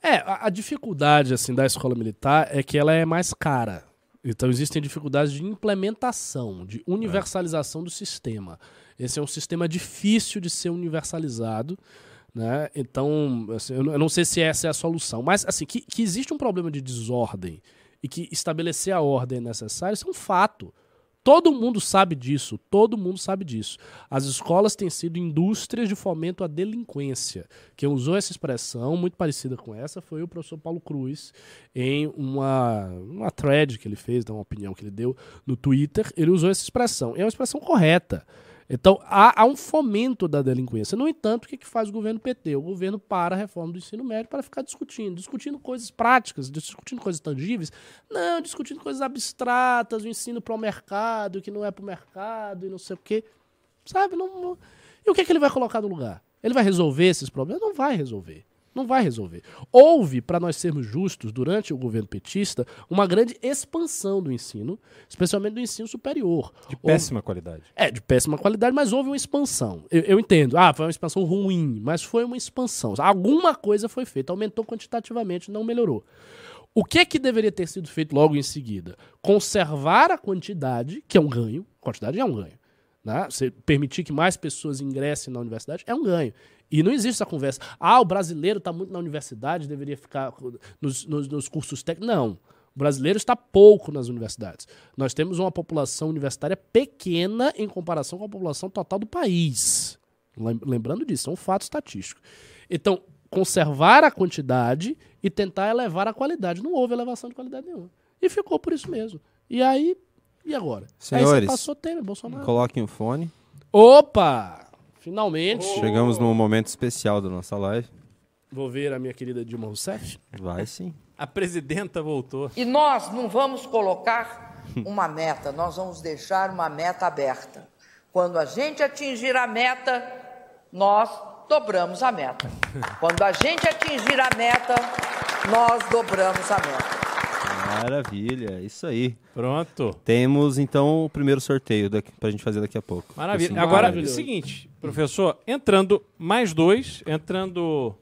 [0.02, 3.84] É, a, a dificuldade assim da escola militar é que ela é mais cara.
[4.24, 8.58] Então existem dificuldades de implementação, de universalização do sistema.
[8.98, 11.78] Esse é um sistema difícil de ser universalizado,
[12.34, 12.70] né?
[12.74, 16.34] Então, assim, eu não sei se essa é a solução, mas assim que, que existe
[16.34, 17.62] um problema de desordem
[18.02, 20.74] e que estabelecer a ordem é necessário, isso é um fato.
[21.24, 23.78] Todo mundo sabe disso, todo mundo sabe disso.
[24.10, 27.48] As escolas têm sido indústrias de fomento à delinquência.
[27.78, 31.34] Quem usou essa expressão, muito parecida com essa, foi o professor Paulo Cruz,
[31.74, 35.16] em uma, uma thread que ele fez, uma opinião que ele deu
[35.48, 36.12] no Twitter.
[36.18, 37.16] Ele usou essa expressão.
[37.16, 38.26] E é uma expressão correta.
[38.70, 40.98] Então, há, há um fomento da delinquência.
[40.98, 42.56] No entanto, o que, que faz o governo PT?
[42.56, 45.16] O governo para a reforma do ensino médio para ficar discutindo.
[45.16, 47.72] Discutindo coisas práticas, discutindo coisas tangíveis.
[48.10, 52.66] Não, discutindo coisas abstratas, o ensino para o mercado, que não é para o mercado
[52.66, 53.24] e não sei o quê.
[53.86, 54.16] Sabe?
[54.16, 54.58] Não, não-
[55.06, 56.24] E o que, que ele vai colocar no lugar?
[56.42, 57.62] Ele vai resolver esses problemas?
[57.62, 58.46] Não vai resolver.
[58.76, 59.44] Não vai resolver.
[59.72, 65.54] Houve, para nós sermos justos, durante o governo petista, uma grande expansão do ensino, especialmente
[65.54, 66.52] do ensino superior.
[66.68, 67.64] De Houve- péssima qualidade.
[67.76, 69.84] é, de péssima qualidade, mas houve uma expansão.
[69.92, 70.58] Eu, eu entendo.
[70.58, 72.94] Ah, foi uma expansão ruim, mas foi uma expansão.
[72.98, 76.04] Alguma coisa foi feita, aumentou quantitativamente, não melhorou.
[76.76, 78.98] O que que deveria ter sido feito logo em seguida?
[79.22, 81.66] Conservar a quantidade, que é um ganho.
[81.80, 82.58] Quantidade é um ganho.
[83.04, 83.28] Né?
[83.30, 86.34] Você permitir que mais pessoas ingressem na universidade é um ganho.
[86.72, 87.60] E não existe essa conversa.
[87.80, 90.34] Ah, o brasileiro está muito na universidade, deveria ficar
[90.82, 92.16] nos, nos- nos cursos técnicos.
[92.16, 92.40] Não.
[92.76, 94.68] O brasileiro está pouco nas universidades.
[94.98, 100.00] Nós temos uma população universitária pequena em comparação com a população total do país.
[100.36, 102.20] Lem- Lembrando disso, é um fato estatístico.
[102.70, 106.64] Então, conservar a quantidade e tentar elevar a qualidade.
[106.64, 107.92] Não houve elevação de qualidade nenhuma.
[108.22, 109.20] E ficou por isso mesmo.
[109.50, 109.96] E aí,
[110.46, 110.86] e agora?
[110.86, 112.46] aí você Senhores, passou Temer, Bolsonaro.
[112.46, 113.32] Coloquem o fone.
[113.72, 114.68] Opa!
[115.00, 115.66] Finalmente.
[115.66, 117.88] Chegamos num momento especial da nossa live.
[118.52, 120.20] Vou ver a minha querida Dilma Rousseff.
[120.40, 120.94] Vai sim.
[121.18, 122.52] A presidenta voltou.
[122.56, 127.68] E nós não vamos colocar uma meta, nós vamos deixar uma meta aberta.
[128.12, 130.04] Quando a gente atingir a meta,
[130.72, 131.10] nós
[131.50, 132.50] dobramos a meta.
[133.00, 134.76] Quando a gente atingir a meta,
[135.50, 137.03] nós dobramos a meta.
[137.82, 139.16] Maravilha, isso aí.
[139.34, 139.96] Pronto.
[140.06, 143.14] Temos então o primeiro sorteio daqui, pra gente fazer daqui a pouco.
[143.18, 143.52] Maravilha.
[143.52, 147.96] Assim, Agora, é o seguinte, professor, entrando mais dois, entrando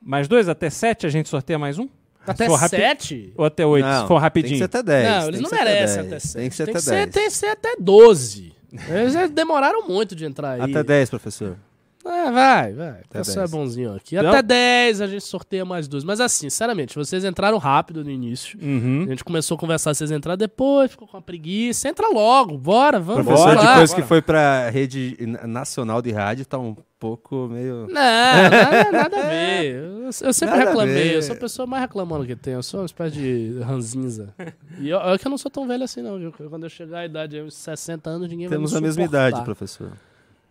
[0.00, 1.88] mais dois, até sete, a gente sorteia mais um?
[2.26, 3.32] Até rapi- sete?
[3.36, 4.58] Ou até oito, Não, se for rapidinho.
[4.58, 5.08] Tem que ser até 10.
[5.22, 6.34] Não, eles não merecem 10, até sete.
[6.34, 7.10] Tem que ser tem até que ser, 10.
[7.14, 8.52] tem que ser até 12.
[8.90, 10.60] Eles já demoraram muito de entrar aí.
[10.60, 11.56] Até 10, professor.
[12.04, 12.88] É, vai, vai.
[12.90, 13.50] Até pessoal é 10.
[13.50, 14.16] bonzinho aqui.
[14.16, 14.28] Não.
[14.30, 16.04] Até 10 a gente sorteia mais dois.
[16.04, 18.58] Mas assim, sinceramente, vocês entraram rápido no início.
[18.62, 19.04] Uhum.
[19.06, 21.88] A gente começou a conversar, vocês entraram depois, ficou com a preguiça.
[21.88, 23.26] Entra logo, bora, vamos.
[23.26, 24.06] Professor, depois que bora.
[24.06, 27.86] foi pra rede na- nacional de rádio, tá um pouco meio.
[27.88, 29.74] Não, nada, nada a ver.
[30.08, 32.54] Eu, eu sempre Nada a reclamei, eu sou a pessoa mais reclamando que tem.
[32.54, 34.32] Eu sou uma espécie de ranzinza.
[34.78, 36.32] E eu, é que eu não sou tão velho assim, não, viu?
[36.48, 39.02] Quando eu chegar à idade de uns 60 anos, ninguém Temos vai a me mesma
[39.04, 39.28] suportar.
[39.28, 39.92] idade, professor.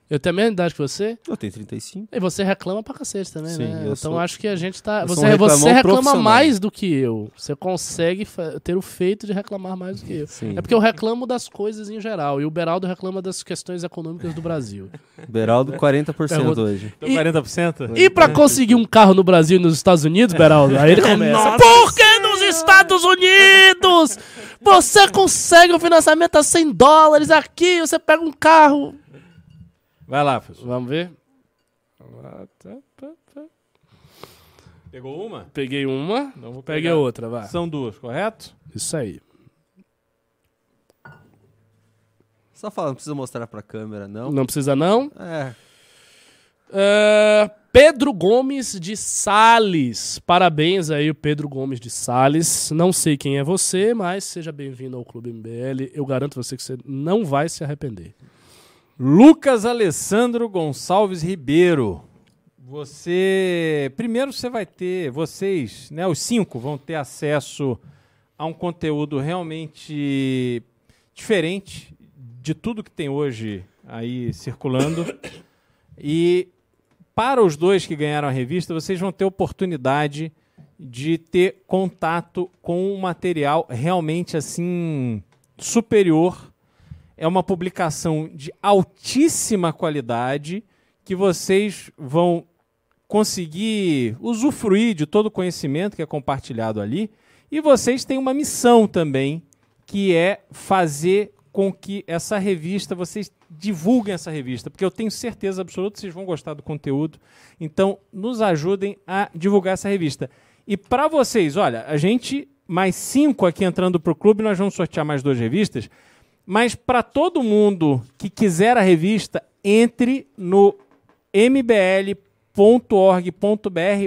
[0.09, 1.17] Eu tenho a mesma idade que você?
[1.27, 2.07] Eu tenho 35.
[2.13, 3.79] E você reclama pra cacete também, Sim, né?
[3.81, 5.01] eu Então sou- acho que a gente tá.
[5.01, 7.29] eu Você, um você reclama mais do que eu.
[7.35, 8.25] Você consegue
[8.63, 10.27] ter o feito de reclamar mais do que eu.
[10.27, 10.53] Sim.
[10.57, 12.39] É porque eu reclamo das coisas em geral.
[12.39, 14.89] E o Beraldo reclama das questões econômicas do Brasil.
[15.27, 16.93] Beraldo, 40% Pergunta- hoje.
[17.01, 17.91] E- 40%?
[17.97, 21.57] E pra conseguir um carro no Brasil e nos Estados Unidos, Beraldo, aí ele começa.
[21.57, 24.17] Por que nos Estados Unidos?
[24.61, 28.95] Você consegue um financiamento a 100 dólares aqui, você pega um carro.
[30.07, 30.65] Vai lá, professor.
[30.65, 31.11] Vamos ver?
[34.89, 35.47] Pegou uma?
[35.53, 36.95] Peguei uma, Não vou peguei pegar.
[36.95, 37.47] outra, vai.
[37.47, 38.55] São duas, correto?
[38.73, 39.19] Isso aí.
[42.53, 44.31] Só fala, não precisa mostrar pra câmera, não.
[44.31, 45.11] Não precisa não?
[45.19, 45.53] É.
[46.71, 50.19] É, Pedro Gomes de Sales.
[50.19, 52.71] Parabéns aí, o Pedro Gomes de Sales.
[52.71, 55.91] Não sei quem é você, mas seja bem-vindo ao Clube MBL.
[55.93, 58.15] Eu garanto a você que você não vai se arrepender.
[58.99, 62.01] Lucas Alessandro Gonçalves Ribeiro.
[62.57, 63.93] Você.
[63.95, 65.11] Primeiro você vai ter.
[65.11, 66.07] Vocês, né?
[66.07, 67.77] Os cinco vão ter acesso
[68.35, 70.63] a um conteúdo realmente
[71.13, 71.95] diferente
[72.41, 75.05] de tudo que tem hoje aí circulando.
[75.95, 76.47] E
[77.13, 80.31] para os dois que ganharam a revista, vocês vão ter oportunidade
[80.79, 85.21] de ter contato com um material realmente assim
[85.55, 86.51] superior.
[87.17, 90.63] É uma publicação de altíssima qualidade
[91.03, 92.45] que vocês vão
[93.07, 97.09] conseguir usufruir de todo o conhecimento que é compartilhado ali.
[97.51, 99.41] E vocês têm uma missão também,
[99.85, 105.61] que é fazer com que essa revista, vocês divulguem essa revista, porque eu tenho certeza
[105.61, 107.17] absoluta que vocês vão gostar do conteúdo.
[107.59, 110.29] Então, nos ajudem a divulgar essa revista.
[110.67, 114.75] E para vocês, olha, a gente, mais cinco aqui entrando para o clube, nós vamos
[114.75, 115.89] sortear mais duas revistas.
[116.49, 120.73] Mas para todo mundo que quiser a revista, entre no
[121.33, 122.17] mbl.org.br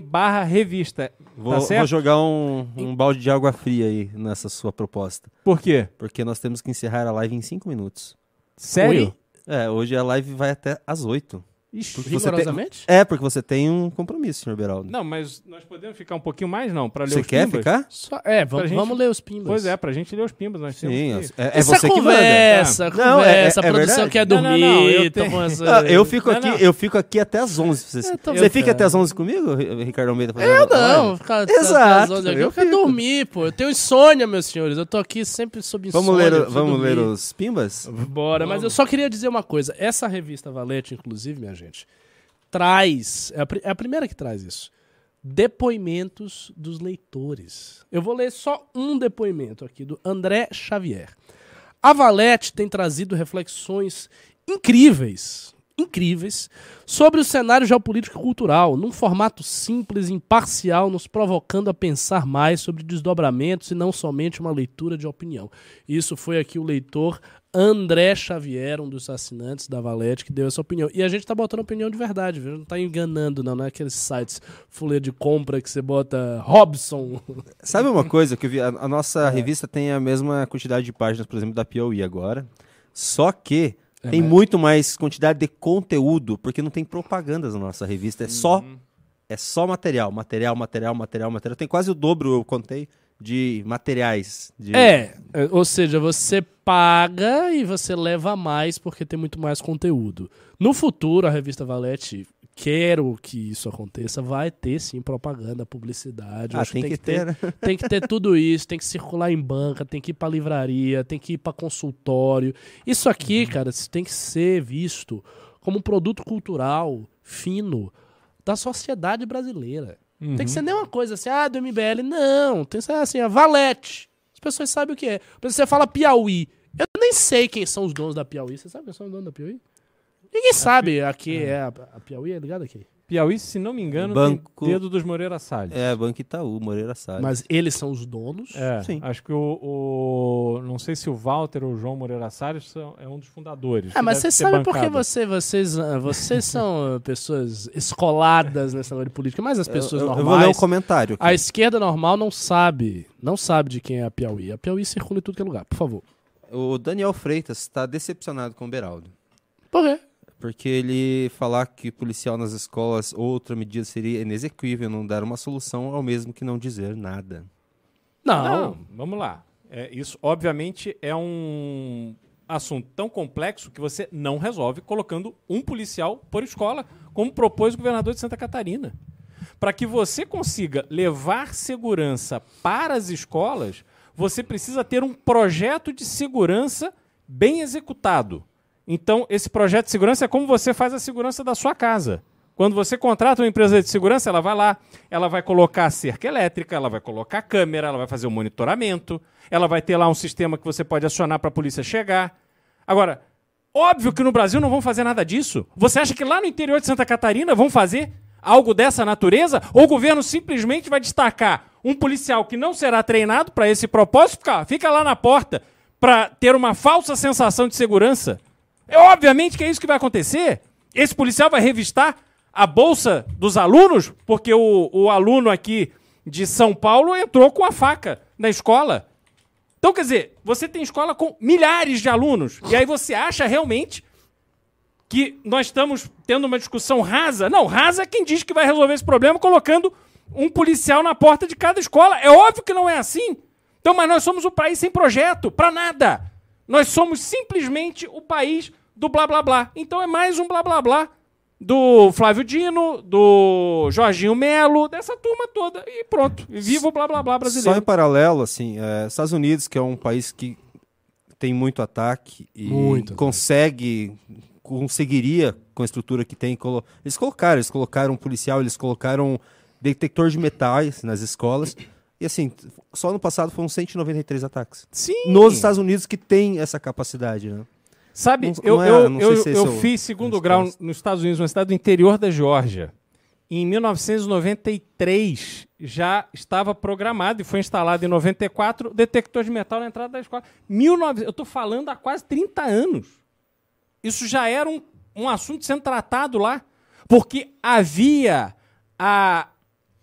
[0.03, 1.13] barra revista.
[1.37, 5.31] Vou, tá vou jogar um, um balde de água fria aí nessa sua proposta.
[5.45, 5.87] Por quê?
[5.99, 8.17] Porque nós temos que encerrar a live em 5 minutos.
[8.57, 9.15] Sério?
[9.47, 11.45] É, hoje a live vai até às 8.
[11.73, 11.95] Ixi.
[11.95, 12.85] Porque você tem- Rigorosamente?
[12.89, 14.91] É, porque você tem um compromisso, senhor Beraldo.
[14.91, 17.59] Não, mas nós podemos ficar um pouquinho mais, não, para ler você os quer pimbas?
[17.61, 17.87] ficar?
[17.89, 19.47] Só- é, vamos, gente- vamos ler os pimbas.
[19.47, 20.61] Pois é, pra gente ler os pimbas.
[20.61, 21.41] Nós Sim, temos que...
[21.41, 22.03] é, é Essa você que manda.
[22.11, 24.11] conversa, Não, conversa, é- é a produção verdade.
[24.11, 24.61] quer Não, não, dormir.
[24.65, 26.57] não, eu tenho- essa- Ah, eu, fico Não, aqui, não.
[26.57, 28.03] eu fico aqui até às 11.
[28.03, 30.33] Você, tô você fica até às 11 comigo, Ri- Ricardo Almeida?
[30.33, 31.19] fazendo Eu não, live?
[31.19, 33.47] ficar Exato, aqui, eu eu quero dormir, pô.
[33.47, 34.77] Eu tenho insônia, meus senhores.
[34.77, 36.05] Eu tô aqui sempre sob insônia.
[36.05, 37.13] Vamos ler, vamos ler dormir.
[37.13, 37.89] os pimbas?
[38.09, 39.73] Bora, mas eu só queria dizer uma coisa.
[39.79, 41.87] Essa revista Valete, inclusive, minha gente,
[42.51, 43.33] traz.
[43.35, 44.71] É a, é a primeira que traz isso.
[45.23, 47.85] Depoimentos dos leitores.
[47.93, 51.15] Eu vou ler só um depoimento aqui, do André Xavier.
[51.83, 54.09] A Valete tem trazido reflexões
[54.47, 56.49] incríveis, incríveis,
[56.87, 62.27] sobre o cenário geopolítico e cultural, num formato simples e imparcial, nos provocando a pensar
[62.27, 65.51] mais sobre desdobramentos e não somente uma leitura de opinião.
[65.89, 67.21] Isso foi aqui o leitor
[67.53, 70.89] André Xavier, um dos assinantes da Valete, que deu essa opinião.
[70.95, 72.59] E a gente tá botando opinião de verdade, viu?
[72.59, 73.57] Não tá enganando, não.
[73.57, 77.21] Não é aqueles sites fuleiro de compra que você bota Robson.
[77.61, 78.61] Sabe uma coisa que eu vi?
[78.61, 79.31] A, a nossa É.
[79.31, 82.47] revista tem a mesma quantidade de páginas, por exemplo, da Piauí agora.
[82.93, 87.61] Só que É, tem mas- muito mais quantidade de conteúdo, porque não tem propagandas na
[87.61, 88.25] nossa revista.
[88.25, 88.65] É só
[89.29, 91.55] é só material, material, material, material, material.
[91.57, 92.89] Tem quase o dobro, eu contei,
[93.21, 94.51] de materiais.
[94.59, 99.61] de- É, é, ou seja, você paga e você leva mais porque tem muito mais
[99.61, 100.31] conteúdo.
[100.59, 106.57] No futuro, a revista Valete, quero que isso aconteça, vai ter sim propaganda, publicidade.
[106.57, 107.37] Ah, acho tem que ter, né?
[107.61, 111.03] Tem que ter tudo isso, tem que circular em banca, tem que ir pra livraria,
[111.05, 112.55] tem que ir pra consultório.
[112.87, 113.51] Isso aqui, Uhum.
[113.51, 115.25] cara, tem que ser visto
[115.61, 117.93] como um produto cultural fino
[118.45, 119.99] da sociedade brasileira.
[120.19, 122.03] Tem que ser nem uma coisa assim, ah, do MBL.
[122.05, 124.07] Não, tem que ser assim, a Valete.
[124.35, 125.15] As pessoas sabem o que é.
[125.15, 126.47] Exemplo, você fala Piauí.
[126.79, 128.59] Eu nem sei quem são os donos da Piauí.
[128.59, 129.59] Você sabe quem são os donos da Piauí?
[130.33, 132.87] Ninguém sabe a que é a, a Piauí, é ligado aqui.
[133.07, 135.77] Piauí, se não me engano, Banco- tem dedo dos Moreira Salles.
[135.77, 137.21] É, Banco Itaú, Moreira Salles.
[137.23, 138.55] Mas eles são os donos.
[138.55, 139.01] É, Sim.
[139.03, 142.95] acho que o, o- Não sei se o Walter ou o João Moreira Salles são,
[143.01, 143.91] é um dos fundadores.
[143.97, 144.93] Ah, mas você sabe por que bancado.
[145.05, 150.03] você, vocês, ah, vocês são ah, pessoas escoladas negócio de política, mas as Eu- pessoas
[150.03, 150.29] eu, eu normais.
[150.29, 151.15] vou ler um comentário.
[151.15, 151.25] aqui.
[151.27, 154.53] A esquerda normal não sabe, não sabe de quem é a Piauí.
[154.53, 156.03] A Piauí circula em tudo que é lugar, por favor.
[156.53, 159.11] O Daniel Freitas está decepcionado com o Beraldo.
[159.69, 160.01] Por quê?
[160.41, 165.95] Porque ele falar que policial nas escolas, outra medida seria inexequível, não dar uma solução
[165.95, 167.45] ao mesmo que não dizer nada.
[168.25, 168.45] Não.
[168.45, 169.45] Não, vamos lá.
[169.69, 172.17] É, isso, obviamente, é um
[172.49, 177.77] assunto tão complexo que você não resolve colocando um policial por escola, como propôs o
[177.77, 178.95] governador de Santa Catarina.
[179.59, 183.85] Para que você consiga levar segurança para as escolas,
[184.15, 186.95] você precisa ter um projeto de segurança
[187.29, 188.43] bem executado.
[188.87, 192.23] Então, esse projeto de segurança é como você faz a segurança da sua casa.
[192.61, 194.77] Quando você contrata uma empresa de segurança, ela vai lá,
[195.11, 199.19] ela vai colocar cerca elétrica, ela vai colocar câmera, ela vai fazer o monitoramento,
[199.51, 202.39] ela vai ter lá um sistema que você pode acionar para a polícia chegar.
[202.87, 203.23] Agora,
[203.73, 205.67] óbvio que no Brasil não vão fazer nada disso.
[205.75, 208.13] Você acha que lá no interior de Santa Catarina vão fazer
[208.43, 209.63] algo dessa natureza?
[209.73, 214.41] Ou o governo simplesmente vai destacar um policial que não será treinado para esse propósito,
[214.41, 215.63] fica, fica lá na porta
[215.99, 218.39] para ter uma falsa sensação de segurança?
[218.91, 220.61] É obviamente que é isso que vai acontecer.
[220.93, 222.17] Esse policial vai revistar
[222.53, 225.93] a bolsa dos alunos, porque o, o aluno aqui
[226.27, 229.09] de São Paulo entrou com a faca na escola.
[229.79, 234.05] Então, quer dizer, você tem escola com milhares de alunos, e aí você acha realmente
[235.09, 237.49] que nós estamos tendo uma discussão rasa?
[237.49, 239.93] Não, rasa é quem diz que vai resolver esse problema colocando
[240.35, 242.19] um policial na porta de cada escola.
[242.19, 243.37] É óbvio que não é assim.
[243.81, 246.31] Então, mas nós somos o país sem projeto, para nada.
[246.69, 248.71] Nós somos simplesmente o país
[249.01, 249.71] do blá blá blá.
[249.75, 251.09] Então é mais um blá blá blá
[251.59, 255.83] do Flávio Dino, do Jorginho Melo, dessa turma toda.
[255.87, 256.47] E pronto.
[256.51, 257.83] E Viva o blá blá blá Só em brasileiro.
[257.83, 260.57] paralelo, assim, é, Estados Unidos, que é um país que
[261.39, 264.13] tem muito ataque e Muito consegue,
[264.63, 269.41] conseguiria, com a estrutura que tem, colo- eles colocaram, eles colocaram um policial, eles colocaram
[269.81, 271.75] detector de metais nas escolas.
[272.21, 272.53] E assim,
[272.93, 274.87] só no passado foram 193 ataques.
[274.93, 275.31] Sim.
[275.33, 277.65] Nos Estados Unidos que tem essa capacidade, né?
[278.21, 278.85] Sabe, Não- eu, não
[279.19, 281.49] é- eu, eu, se esse eu é fiz segundo a grau nos Estados Unidos, uma
[281.49, 282.93] cidade do interior da Geórgia.
[283.51, 289.87] Em 1993 já estava programado e foi instalado em 94 o detector de metal na
[289.87, 290.43] entrada da escola.
[290.69, 291.25] 19...
[291.25, 293.09] Eu estou falando há quase 30 anos.
[294.05, 294.83] Isso já era um,
[295.17, 296.61] um assunto sendo tratado lá,
[297.09, 298.55] porque havia
[298.99, 299.49] a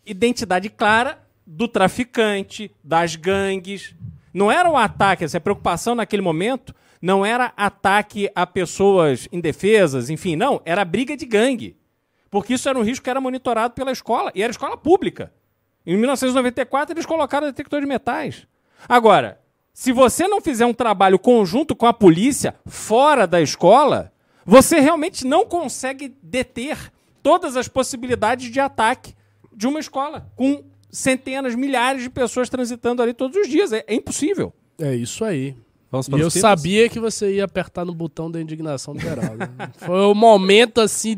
[0.03, 3.93] identidade clara do traficante, das gangues.
[4.33, 10.35] Não era um ataque, essa preocupação naquele momento não era ataque a pessoas indefesas, enfim,
[10.35, 11.77] não, era briga de gangue.
[12.29, 15.31] Porque isso era um risco que era monitorado pela escola, e era escola pública.
[15.85, 18.45] Em 1994, eles colocaram detector de metais.
[18.87, 19.39] Agora,
[19.73, 24.11] se você não fizer um trabalho conjunto com a polícia fora da escola,
[24.45, 26.91] você realmente não consegue deter
[27.21, 29.13] todas as possibilidades de ataque
[29.55, 33.71] de uma escola, com centenas, milhares de pessoas transitando ali todos os dias.
[33.71, 34.53] É, é impossível.
[34.79, 35.55] É isso aí.
[35.89, 39.49] Vamos E eu sabia que você ia apertar no botão da indignação do Beraldo.
[39.79, 41.15] Foi o momento assim.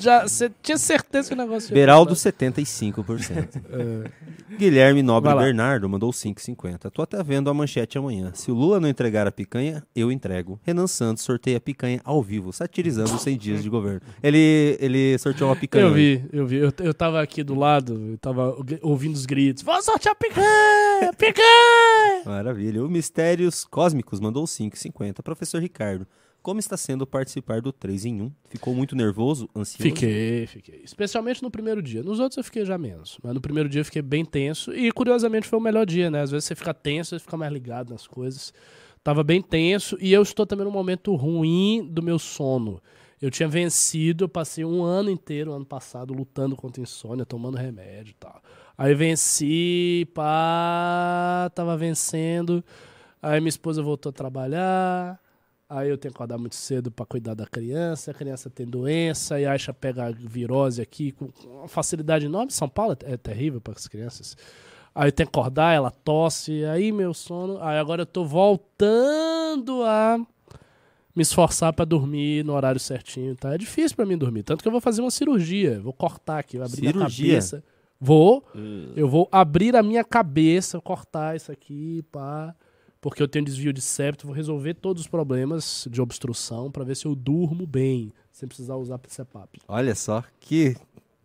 [0.00, 2.46] Já, você tinha certeza que o negócio ia Beraldo, apertar.
[2.46, 4.10] 75%.
[4.58, 5.32] Guilherme Nobre.
[5.34, 6.90] Bernardo mandou 5,50.
[6.90, 8.32] Tô até vendo a manchete amanhã.
[8.34, 10.58] Se o Lula não entregar a picanha, eu entrego.
[10.64, 14.00] Renan Santos sorteia a picanha ao vivo, satirizando os 100 dias de governo.
[14.22, 15.84] Ele, ele sorteou uma picanha.
[15.84, 16.56] Eu vi, eu vi.
[16.56, 19.62] Eu, eu tava aqui do lado, eu tava ouvindo os gritos.
[19.62, 21.12] Vou sortear picanha!
[21.16, 22.22] Picanha!
[22.24, 22.84] Maravilha.
[22.84, 25.22] O Mistérios Cósmicos mandou 5,50.
[25.22, 26.06] Professor Ricardo,
[26.42, 28.32] como está sendo participar do 3 em 1?
[28.48, 29.82] Ficou muito nervoso, ansioso?
[29.82, 30.80] Fiquei, fiquei.
[30.84, 32.02] Especialmente no primeiro dia.
[32.02, 33.18] Nos outros eu fiquei já menos.
[33.22, 34.72] Mas no primeiro dia eu fiquei bem tenso.
[34.72, 36.22] E curiosamente foi o melhor dia, né?
[36.22, 38.52] Às vezes você fica tenso, você fica mais ligado nas coisas.
[39.02, 39.98] Tava bem tenso.
[40.00, 42.80] E eu estou também num momento ruim do meu sono.
[43.20, 48.12] Eu tinha vencido, eu passei um ano inteiro, ano passado, lutando contra insônia, tomando remédio
[48.12, 48.40] e tal.
[48.76, 52.64] Aí venci, pá, tava vencendo.
[53.20, 55.20] Aí minha esposa voltou a trabalhar.
[55.68, 58.10] Aí eu tenho que acordar muito cedo para cuidar da criança.
[58.10, 62.50] A criança tem doença e acha pega virose aqui com uma facilidade enorme.
[62.50, 64.36] São Paulo é, é terrível para as crianças.
[64.94, 66.64] Aí tem que acordar, ela tosse.
[66.64, 67.62] Aí meu sono.
[67.62, 70.18] Aí agora eu tô voltando a
[71.14, 73.52] me esforçar para dormir no horário certinho, tá?
[73.52, 76.56] É difícil para mim dormir, tanto que eu vou fazer uma cirurgia, vou cortar aqui,
[76.56, 77.02] vou abrir Cirurgia?
[77.02, 77.64] a cabeça.
[78.00, 78.44] Vou,
[78.94, 82.54] eu vou abrir a minha cabeça, cortar isso aqui, pá,
[83.00, 86.96] porque eu tenho desvio de septo, vou resolver todos os problemas de obstrução para ver
[86.96, 89.60] se eu durmo bem, sem precisar usar CPAP.
[89.68, 90.76] Olha só, que,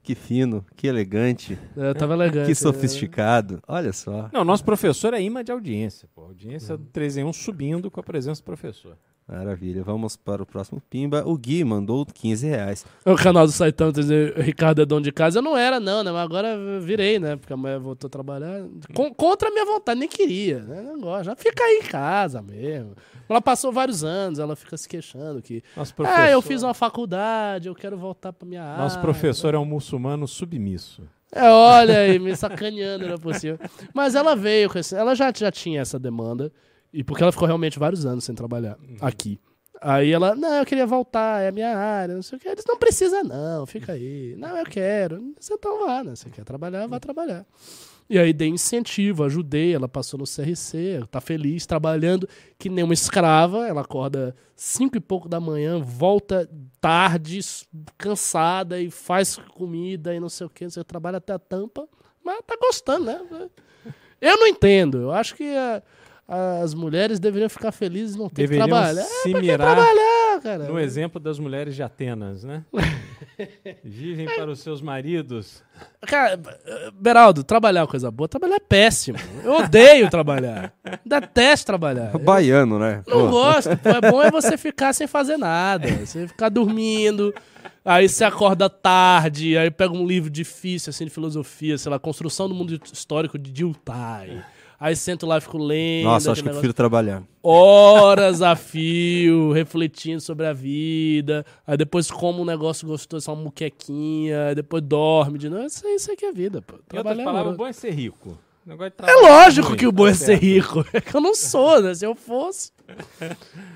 [0.01, 2.45] que fino, que elegante, Eu tava elegante.
[2.45, 2.55] que né?
[2.55, 3.61] sofisticado.
[3.67, 4.29] Olha só.
[4.31, 6.07] Não, nosso professor é imã de audiência.
[6.13, 6.21] Pô.
[6.21, 8.97] Audiência do 3 em 1 subindo com a presença do professor.
[9.27, 9.81] Maravilha.
[9.83, 11.23] Vamos para o próximo Pimba.
[11.25, 12.85] O Gui mandou 15 reais.
[13.05, 15.39] O canal do Saitão tá dizendo, Ricardo é dono de casa.
[15.39, 16.11] Eu não era, não, né?
[16.11, 17.37] Mas agora eu virei, né?
[17.37, 18.63] Porque a mulher voltou a trabalhar.
[18.93, 20.81] Com- contra a minha vontade, nem queria, né?
[20.81, 21.25] Não gosto.
[21.25, 22.95] Já fica aí em casa mesmo.
[23.29, 25.63] Ela passou vários anos, ela fica se queixando que.
[25.77, 28.83] Nosso professor, Ah, eu fiz uma faculdade, eu quero voltar pra minha área.
[28.83, 31.01] Nosso professor é um muçulmano submisso.
[31.31, 33.57] É, olha aí, me sacaneando, não é possível.
[33.93, 36.51] Mas ela veio com esse, Ela já, já tinha essa demanda.
[36.93, 39.39] E porque ela ficou realmente vários anos sem trabalhar aqui.
[39.81, 42.47] Aí ela, não, eu queria voltar, é a minha área, não sei o que.
[42.47, 44.33] Eles não precisa, não, fica aí.
[44.37, 45.33] Não, eu quero.
[45.37, 46.15] Você então vá, né?
[46.15, 47.45] Você quer trabalhar, vá trabalhar.
[48.09, 52.27] E aí dei incentivo, ajudei, ela passou no CRC, tá feliz, trabalhando
[52.59, 53.67] que nem uma escrava.
[53.67, 57.39] Ela acorda cinco e pouco da manhã, volta tarde,
[57.97, 61.87] cansada e faz comida e não sei o que, você trabalha até a tampa,
[62.23, 63.49] mas tá gostando, né?
[64.21, 65.81] Eu não entendo, eu acho que a-
[66.27, 69.03] as mulheres deveriam ficar felizes e não ter Deveriam que trabalhar.
[69.03, 70.63] se É, mirar trabalhar, cara.
[70.67, 72.63] no exemplo das mulheres de Atenas, né?
[73.83, 75.63] Vivem para os seus maridos.
[76.01, 76.39] Cara,
[76.93, 79.17] Beraldo, trabalhar é uma coisa boa, trabalhar é péssimo.
[79.43, 80.73] Eu odeio trabalhar.
[81.05, 82.11] Detesto trabalhar.
[82.19, 83.03] Baiano, né?
[83.07, 83.29] Não Pô.
[83.29, 83.69] gosto.
[83.77, 85.87] Pô, é bom é você ficar sem fazer nada.
[86.05, 87.33] Você ficar dormindo.
[87.85, 92.47] Aí você acorda tarde, aí pega um livro difícil, assim, de filosofia, sei lá, Construção
[92.47, 94.41] do Mundo Histórico de Diltai.
[94.83, 96.03] Aí sento lá e fico lendo.
[96.03, 96.59] Nossa, acho que eu negócio.
[96.59, 97.23] prefiro trabalhar.
[97.41, 101.45] Horas a fio, refletindo sobre a vida.
[101.65, 104.47] Aí depois come um negócio gostoso, só uma muquequinha.
[104.47, 105.65] Aí depois dorme de novo.
[105.65, 106.73] Isso, aí- isso aqui é vida, pô.
[106.85, 108.37] Trabalhar é palavras, o bom é ser rico.
[108.67, 110.85] É lógico ruim, que o bom é tá ser rico.
[110.91, 111.93] É que eu não sou, né?
[111.93, 112.71] Se eu fosse.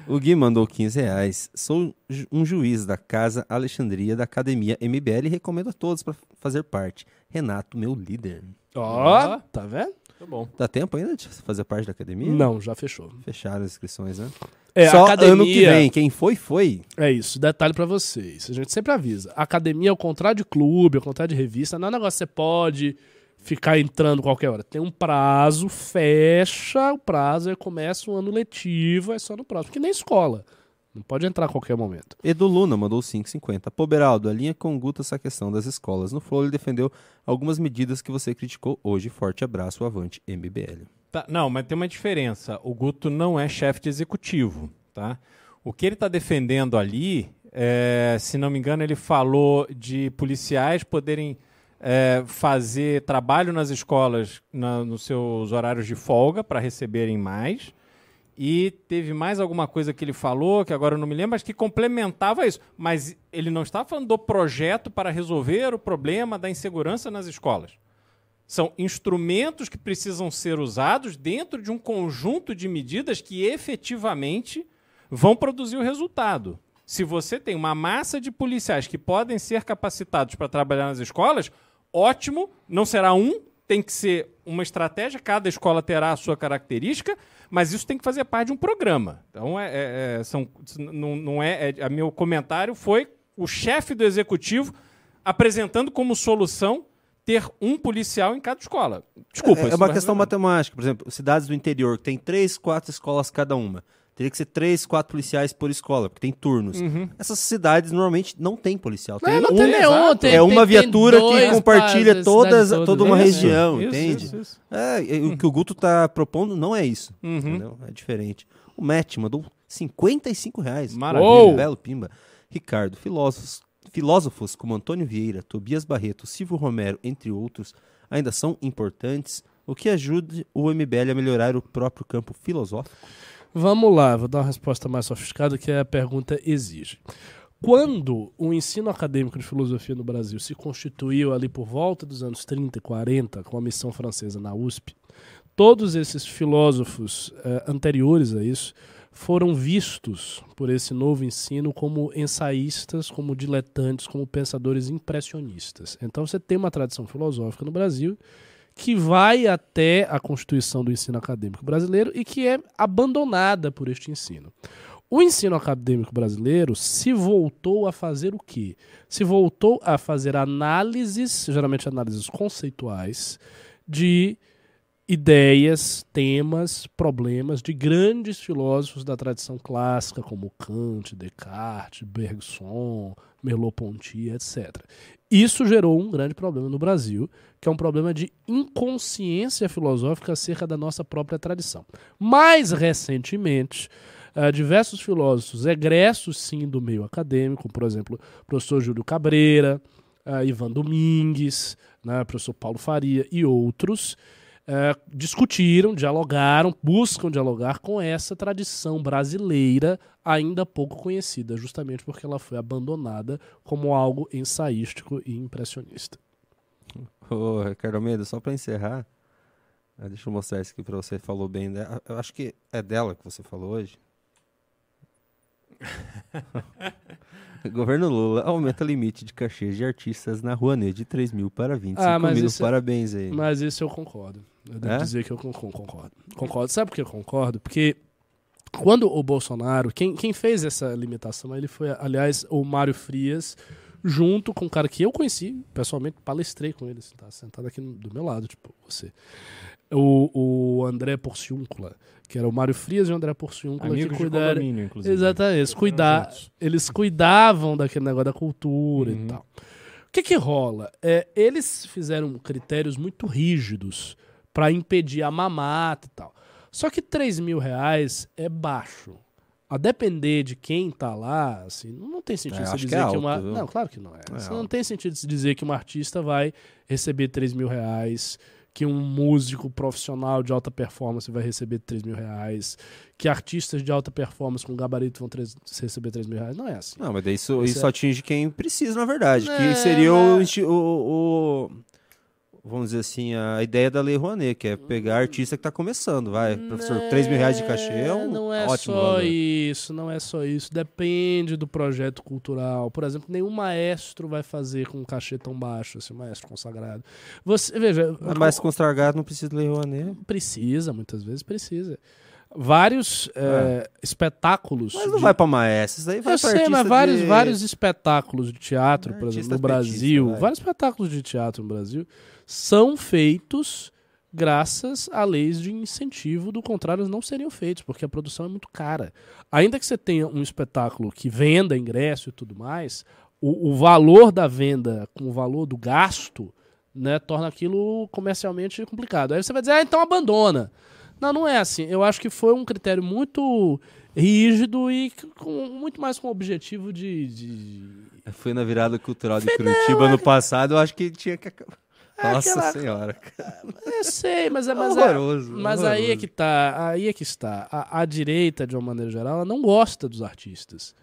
[0.06, 1.50] O Gui mandou 15 reais.
[1.56, 1.96] Sou
[2.30, 7.06] um juiz da Casa Alexandria da Academia MBL e recomendo a todos para fazer parte.
[7.30, 8.44] Renato, meu líder.
[8.76, 9.94] Ó, tá vendo?
[10.20, 10.48] Tá bom.
[10.58, 12.32] Dá tempo ainda de fazer parte da academia?
[12.32, 13.12] Não, já fechou.
[13.24, 14.30] Fecharam as inscrições, né?
[14.74, 15.90] É, Só academia, ano que vem.
[15.90, 16.82] Quem foi, foi.
[16.98, 18.50] É isso, detalhe pra vocês.
[18.50, 19.32] A gente sempre avisa.
[19.36, 22.26] Academia, ao contrário de clube, ao contrário de revista, não é um negócio que você
[22.26, 22.98] pode
[23.38, 24.64] ficar entrando qualquer hora.
[24.64, 29.74] Tem um prazo, fecha o prazo, aí começa o ano letivo, é só no próximo.
[29.74, 30.44] Que nem escola.
[30.98, 32.18] Não pode entrar a qualquer momento.
[32.24, 33.70] Edu Luna mandou 5,50.
[33.70, 36.12] Pô, Beraldo, alinha com o Guto essa questão das escolas.
[36.12, 36.92] No Flow ele defendeu
[37.24, 39.08] algumas medidas que você criticou hoje.
[39.08, 40.86] Forte abraço, avante, MBL.
[41.12, 42.60] Tá, não, mas tem uma diferença.
[42.64, 45.20] O Guto não é chefe de executivo, tá?
[45.64, 50.84] O que ele está defendendo ali, é, se não me engano, ele falou de policiais
[50.84, 51.38] poderem
[51.80, 57.72] é, fazer trabalho nas escolas na- nos seus horários de folga para receberem mais.
[58.38, 61.42] E teve mais alguma coisa que ele falou, que agora eu não me lembro, mas
[61.42, 62.60] que complementava isso.
[62.78, 67.72] Mas ele não está falando do projeto para resolver o problema da insegurança nas escolas.
[68.46, 74.68] São instrumentos que precisam ser usados dentro de um conjunto de medidas que efetivamente
[75.10, 76.60] vão produzir o resultado.
[76.86, 81.52] Se você tem uma massa de policiais que podem ser capacitados para trabalhar nas escolas,
[81.92, 87.18] ótimo, não será um, tem que ser uma estratégia, cada escola terá a sua característica,
[87.50, 89.24] mas isso tem que fazer parte de um programa.
[89.30, 90.48] Então, é, é- é- são,
[90.78, 91.90] não, não é, é.
[91.90, 94.74] Meu comentário foi o chefe do executivo
[95.24, 96.86] apresentando como solução
[97.26, 99.04] ter um policial em cada escola.
[99.34, 99.64] Desculpa.
[99.64, 100.74] É, é uma não questão matemática.
[100.74, 103.84] Por exemplo, cidades do interior que tem três, quatro escolas cada uma.
[104.18, 106.78] Teria que ser três, quatro policiais por escola, porque tem turnos.
[107.20, 109.20] Essas cidades normalmente não tem policial.
[109.20, 110.16] Tem Não, não um- tem nenhum.
[110.18, 113.42] Tem, é uma tem- tem viatura dois que compartilha todas, toda uma Isso.
[113.44, 114.26] região, Isso, entende?
[114.26, 114.60] isso, isso.
[114.72, 117.14] É, o que o Guto tá propondo não é isso.
[117.22, 117.78] Uhum.
[117.88, 118.48] É diferente.
[118.76, 120.96] O Matt mandou 55 reais.
[120.96, 121.30] Maravilha.
[121.32, 121.56] Uou!
[121.56, 122.10] Belo Pimba.
[122.50, 123.62] Ricardo, filósofos,
[123.92, 127.72] filósofos como Antônio Vieira, Tobias Barreto, Silvio Romero, entre outros,
[128.10, 132.96] ainda são importantes, o que ajude o MBL a melhorar o próprio campo filosófico?
[133.54, 137.00] Vamos lá, vou dar uma resposta mais sofisticada que a pergunta exige.
[137.60, 142.46] quando o ensino acadêmico de filosofia no Brasil se constituiu ali por volta dos anos
[142.46, 144.96] 30 e 40, com a missão francesa na USP,
[145.56, 148.76] todos esses filósofos eh, anteriores a isso
[149.12, 155.98] foram vistos por esse novo ensino como ensaístas, como diletantes, como pensadores impressionistas.
[156.00, 158.16] Então você tem uma tradição filosófica no Brasil
[158.78, 164.12] que vai até a constituição do ensino acadêmico brasileiro e que é abandonada por este
[164.12, 164.54] ensino.
[165.10, 168.76] O ensino acadêmico brasileiro se voltou a fazer o quê?
[169.10, 173.40] Se voltou a fazer análises, geralmente análises conceituais,
[173.88, 174.38] de
[175.08, 184.76] ideias, temas, problemas de grandes filósofos da tradição clássica, como Kant, Descartes, Bergson, Merleau-Ponty, etc.
[185.32, 187.30] Isso gerou um grande problema no Brasil,
[187.62, 191.86] que é um problema de inconsciência filosófica acerca da nossa própria tradição.
[192.20, 193.90] Mais recentemente,
[194.36, 199.82] uh, diversos filósofos egressos, sim, do meio acadêmico, por exemplo, o professor Júlio Cabreira,
[200.26, 204.18] uh, Ivan Domingues, né, professor Paulo Faria e outros,
[204.68, 212.38] é, discutiram, dialogaram, buscam dialogar com essa tradição brasileira ainda pouco conhecida, justamente porque ela
[212.38, 216.20] foi abandonada como algo ensaístico e impressionista.
[217.30, 219.06] Ô, Ricardo Almeida, só para encerrar,
[219.98, 221.18] ah, deixa eu mostrar isso aqui para você.
[221.18, 222.02] Falou bem dela.
[222.08, 223.98] Eu acho que é dela que você falou hoje.
[227.70, 232.02] Governo Lula aumenta limite de cachês de artistas na Rouanet de 3 mil para 25
[232.02, 232.46] Ah, mil.
[232.46, 233.32] isso é- Parabéns aí.
[233.32, 234.44] Mas isso eu concordo.
[234.70, 234.98] Eu devo É?
[234.98, 236.12] dizer que eu con- con- concordo.
[236.36, 236.72] Concordo.
[236.72, 237.60] Sabe por que eu concordo?
[237.60, 237.96] Porque
[238.78, 243.56] quando o Bolsonaro, quem, quem fez essa limitação, ele foi, aliás, o Mário Frias,
[244.04, 247.80] junto com um cara que eu conheci, pessoalmente, palestrei com ele, assim, tá sentado aqui
[247.82, 249.12] no- do meu lado, tipo, você.
[249.94, 251.96] O, o André Porciúncula,
[252.28, 255.14] que era o Mário Frias e o André Porciúncula, Amigos que cuidaram, inclusive.
[255.14, 255.58] Exatamente.
[255.60, 256.24] Eles, Foram cuida...
[256.24, 256.52] juntos.
[256.60, 259.24] eles cuidavam daquele negócio da cultura Uhum.
[259.24, 259.46] e tal.
[260.08, 260.92] O que que rola?
[261.02, 264.18] É, eles fizeram critérios muito rígidos
[264.54, 266.34] para impedir a mamata e tal.
[266.72, 269.16] Só que 3 mil reais é baixo.
[269.70, 272.86] A depender de quem tá lá, assim, não não tem sentido É, você acho que
[272.90, 273.40] dizer é que, uma.
[273.40, 273.52] viu?
[273.52, 274.20] Não, claro que não é.
[274.20, 276.54] É não tem sentido se dizer que uma artista vai
[276.88, 278.40] receber 3 mil reais,
[278.78, 282.78] que um músico profissional de alta performance vai receber 3 mil reais,
[283.18, 285.28] que artistas de alta performance com gabarito vão
[285.82, 286.56] receber 3 mil reais.
[286.56, 286.94] Não é assim.
[287.00, 289.50] Não, mas daí isso, Isso é- atinge quem precisa, na verdade.
[289.50, 290.70] É, que seria o, insti- o,
[291.72, 291.72] o-
[292.70, 296.32] Vamos dizer assim, a ideia da Lei Rouanet, que é pegar artista que tá começando.
[296.32, 299.24] Vai, professor, 3 mil reais de cachê é um não é ótimo só valor.
[299.24, 300.74] isso, não é só isso.
[300.74, 302.92] Depende do projeto cultural.
[302.92, 307.04] Por exemplo, nenhum maestro vai fazer com um cachê tão baixo, assim, maestro consagrado.
[307.46, 310.16] Você, veja, Mas mais consagrado não precisa de Lei Rouanet.
[310.28, 311.98] precisa, muitas vezes precisa.
[312.56, 314.94] Vários é, espetáculos.
[314.96, 317.62] Mas não de- vai pra maestro, isso aí vai Eu sei, mas vários, de- vários
[317.62, 320.40] espetáculos de teatro, por Artista exemplo, no Brasil, vai.
[320.40, 322.08] vários espetáculos de teatro no Brasil
[322.48, 323.92] são feitos
[324.34, 328.50] graças a leis de incentivo, do contrário, eles não seriam feitos, porque a produção é
[328.50, 329.14] muito cara.
[329.52, 333.04] Ainda que você tenha um espetáculo que venda ingresso e tudo mais,
[333.42, 336.54] o, o valor da venda com o valor do gasto
[336.96, 339.34] né, torna aquilo comercialmente complicado.
[339.34, 340.72] Aí você vai dizer, ah, então abandona.
[341.20, 341.86] Não, não é assim.
[341.86, 343.80] Eu acho que foi um critério muito
[344.16, 347.28] rígido e com, muito mais com o objetivo de.
[347.28, 348.32] de...
[348.32, 351.78] Fui na virada cultural de Curitiba no passado, eu acho que tinha que acabar.
[352.24, 353.14] Nossa aquela- senhora.
[353.14, 353.62] cara.
[353.86, 356.20] Eu sei, mas, é- mas, é- Horroroso, mas aí é horroroso.
[356.20, 356.88] que tá.
[356.90, 357.68] Aí é que está.
[357.72, 360.96] A, a direita, de uma maneira geral, ela não gosta dos artistas.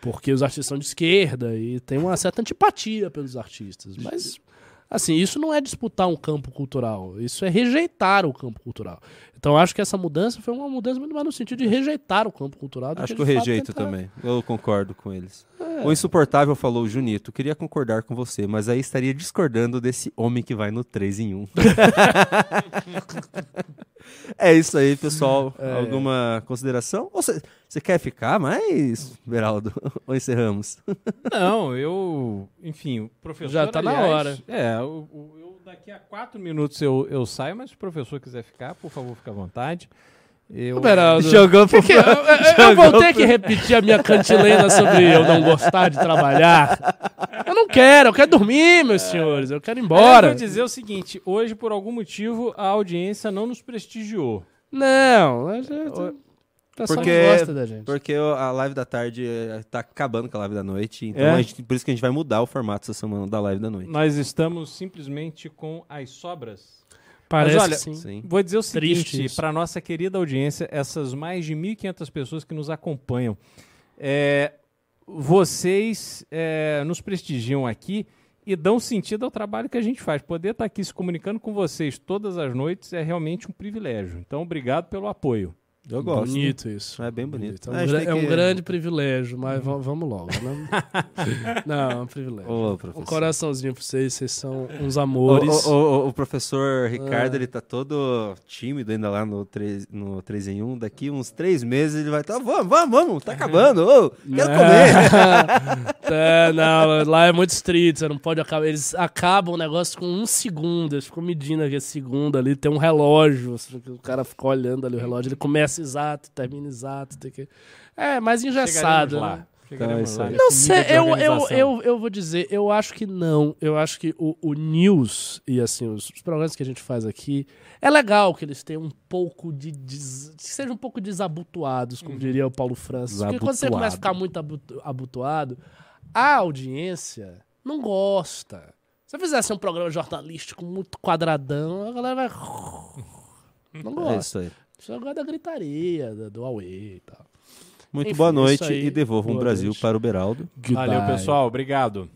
[0.00, 3.96] Porque os artistas são de esquerda e tem uma certa antipatia pelos artistas.
[3.96, 4.38] Mas,
[4.90, 7.18] assim, isso não é disputar um campo cultural.
[7.18, 9.00] Isso é rejeitar o campo cultural.
[9.38, 12.26] Então, eu acho que essa mudança foi uma mudança muito mais no sentido de rejeitar
[12.26, 12.94] o campo cultural.
[12.94, 14.10] do Acho que que eu rejeito tentar- também.
[14.24, 15.46] Eu concordo com eles.
[15.84, 20.54] O insuportável falou, Junito, queria concordar com você, mas aí estaria discordando desse homem que
[20.54, 21.46] vai no 3 em 1.
[24.38, 25.54] é isso aí, pessoal.
[25.78, 27.10] Alguma consideração?
[27.12, 29.72] Ou Você você quer ficar mais, Beraldo?
[30.06, 30.78] Ou encerramos?
[31.32, 32.48] Não, eu.
[32.62, 33.52] Enfim, o professor.
[33.52, 34.38] Já tá na hora.
[34.46, 35.35] É, o- o-
[35.66, 39.16] daqui a quatro minutos eu, eu saio, mas se o professor quiser ficar, por favor,
[39.16, 39.88] fique à vontade.
[40.48, 41.82] Eu, Beraldo, Jogou pro...
[41.82, 45.88] que- eu, eu- eu vou ter que repetir a minha cantilena sobre eu não gostar
[45.90, 46.78] de trabalhar.
[47.44, 49.50] Eu não quero, eu quero dormir, meus senhores.
[49.50, 50.28] Eu quero ir embora.
[50.28, 54.44] vou dizer o seguinte: hoje, por algum motivo, a audiência não nos prestigiou.
[54.70, 56.14] Não, a gente- o pessoal
[56.76, 57.84] Porque, não gosta da gente.
[57.84, 61.30] porque a live da tarde eh, tá acabando com a live da noite, então É?
[61.30, 63.60] a gente- por isso que a gente vai mudar o formato essa semana da live
[63.60, 63.90] da noite.
[63.90, 66.84] Nós estamos simplesmente com as sobras.
[67.28, 67.94] Parece olha, que sim.
[67.94, 68.22] Sim.
[68.24, 72.70] Vou dizer o seguinte, para nossa querida audiência, essas mais de 1.500 pessoas que nos
[72.70, 73.36] acompanham,
[73.98, 74.52] é,
[75.06, 78.06] vocês é, nos prestigiam aqui
[78.46, 80.22] e dão sentido ao trabalho que a gente faz.
[80.22, 84.18] Poder estar aqui se comunicando com vocês todas as noites é realmente um privilégio.
[84.20, 85.54] Então, obrigado pelo apoio.
[85.88, 86.32] Eu gosto.
[86.32, 87.00] Bonito isso.
[87.00, 87.70] É bem bonito.
[87.70, 90.26] É um, é um que- grande privilégio, mas va- vamos logo.
[90.42, 90.68] Né?
[91.64, 92.50] Não, é um privilégio.
[92.50, 95.64] Ô, Um coraçãozinho pra vocês, vocês são uns O, amores.
[95.66, 97.36] o- o- o professor Ricardo, Ah.
[97.36, 100.76] ele tá todo tímido ainda lá no 3, no 3 em 1.
[100.78, 104.86] Daqui uns três meses ele vai estar, vamos, vamos, vamos, tá acabando, ô, quero comer.
[106.02, 108.66] é, não, lá é muito street, você não pode acabar.
[108.66, 112.76] Eles acabam o negócio com um segundo, eles ficam medindo aqui segundo ali, tem um
[112.76, 113.54] relógio,
[113.88, 117.48] o cara fica olhando ali o relógio, ele começa exato, termina exato, tem que...
[117.96, 119.36] É, mais engessado, lá.
[119.38, 119.46] né?
[119.68, 123.04] Então é isso lá Não sei, eu, eu, eu, eu vou dizer, eu acho que
[123.04, 123.56] não.
[123.60, 127.04] Eu acho que o, o news e assim, os, os programas que a gente faz
[127.04, 127.48] aqui,
[127.82, 129.72] é legal que eles tenham um pouco de.
[129.72, 133.18] des- que sejam um pouco desabotoados, como diria o Paulo Francis.
[133.18, 134.38] Porque quando você começa a ficar muito
[134.84, 135.58] abotoado,
[136.14, 138.72] a audiência não gosta.
[139.04, 142.28] Se eu fizesse um programa jornalístico muito quadradão, a galera vai.
[143.84, 144.16] Não É gosta.
[144.18, 144.50] isso aí.
[144.78, 147.24] Só gosta da gritaria, da- do Aue e tal.
[147.92, 148.34] Muito Enfim, boa isso
[148.64, 149.80] noite e devolvam o Brasil noite.
[149.80, 150.48] para o Beraldo.
[150.70, 151.12] Valeu, Goodbye.
[151.16, 151.46] pessoal.
[151.46, 152.10] Obrigado.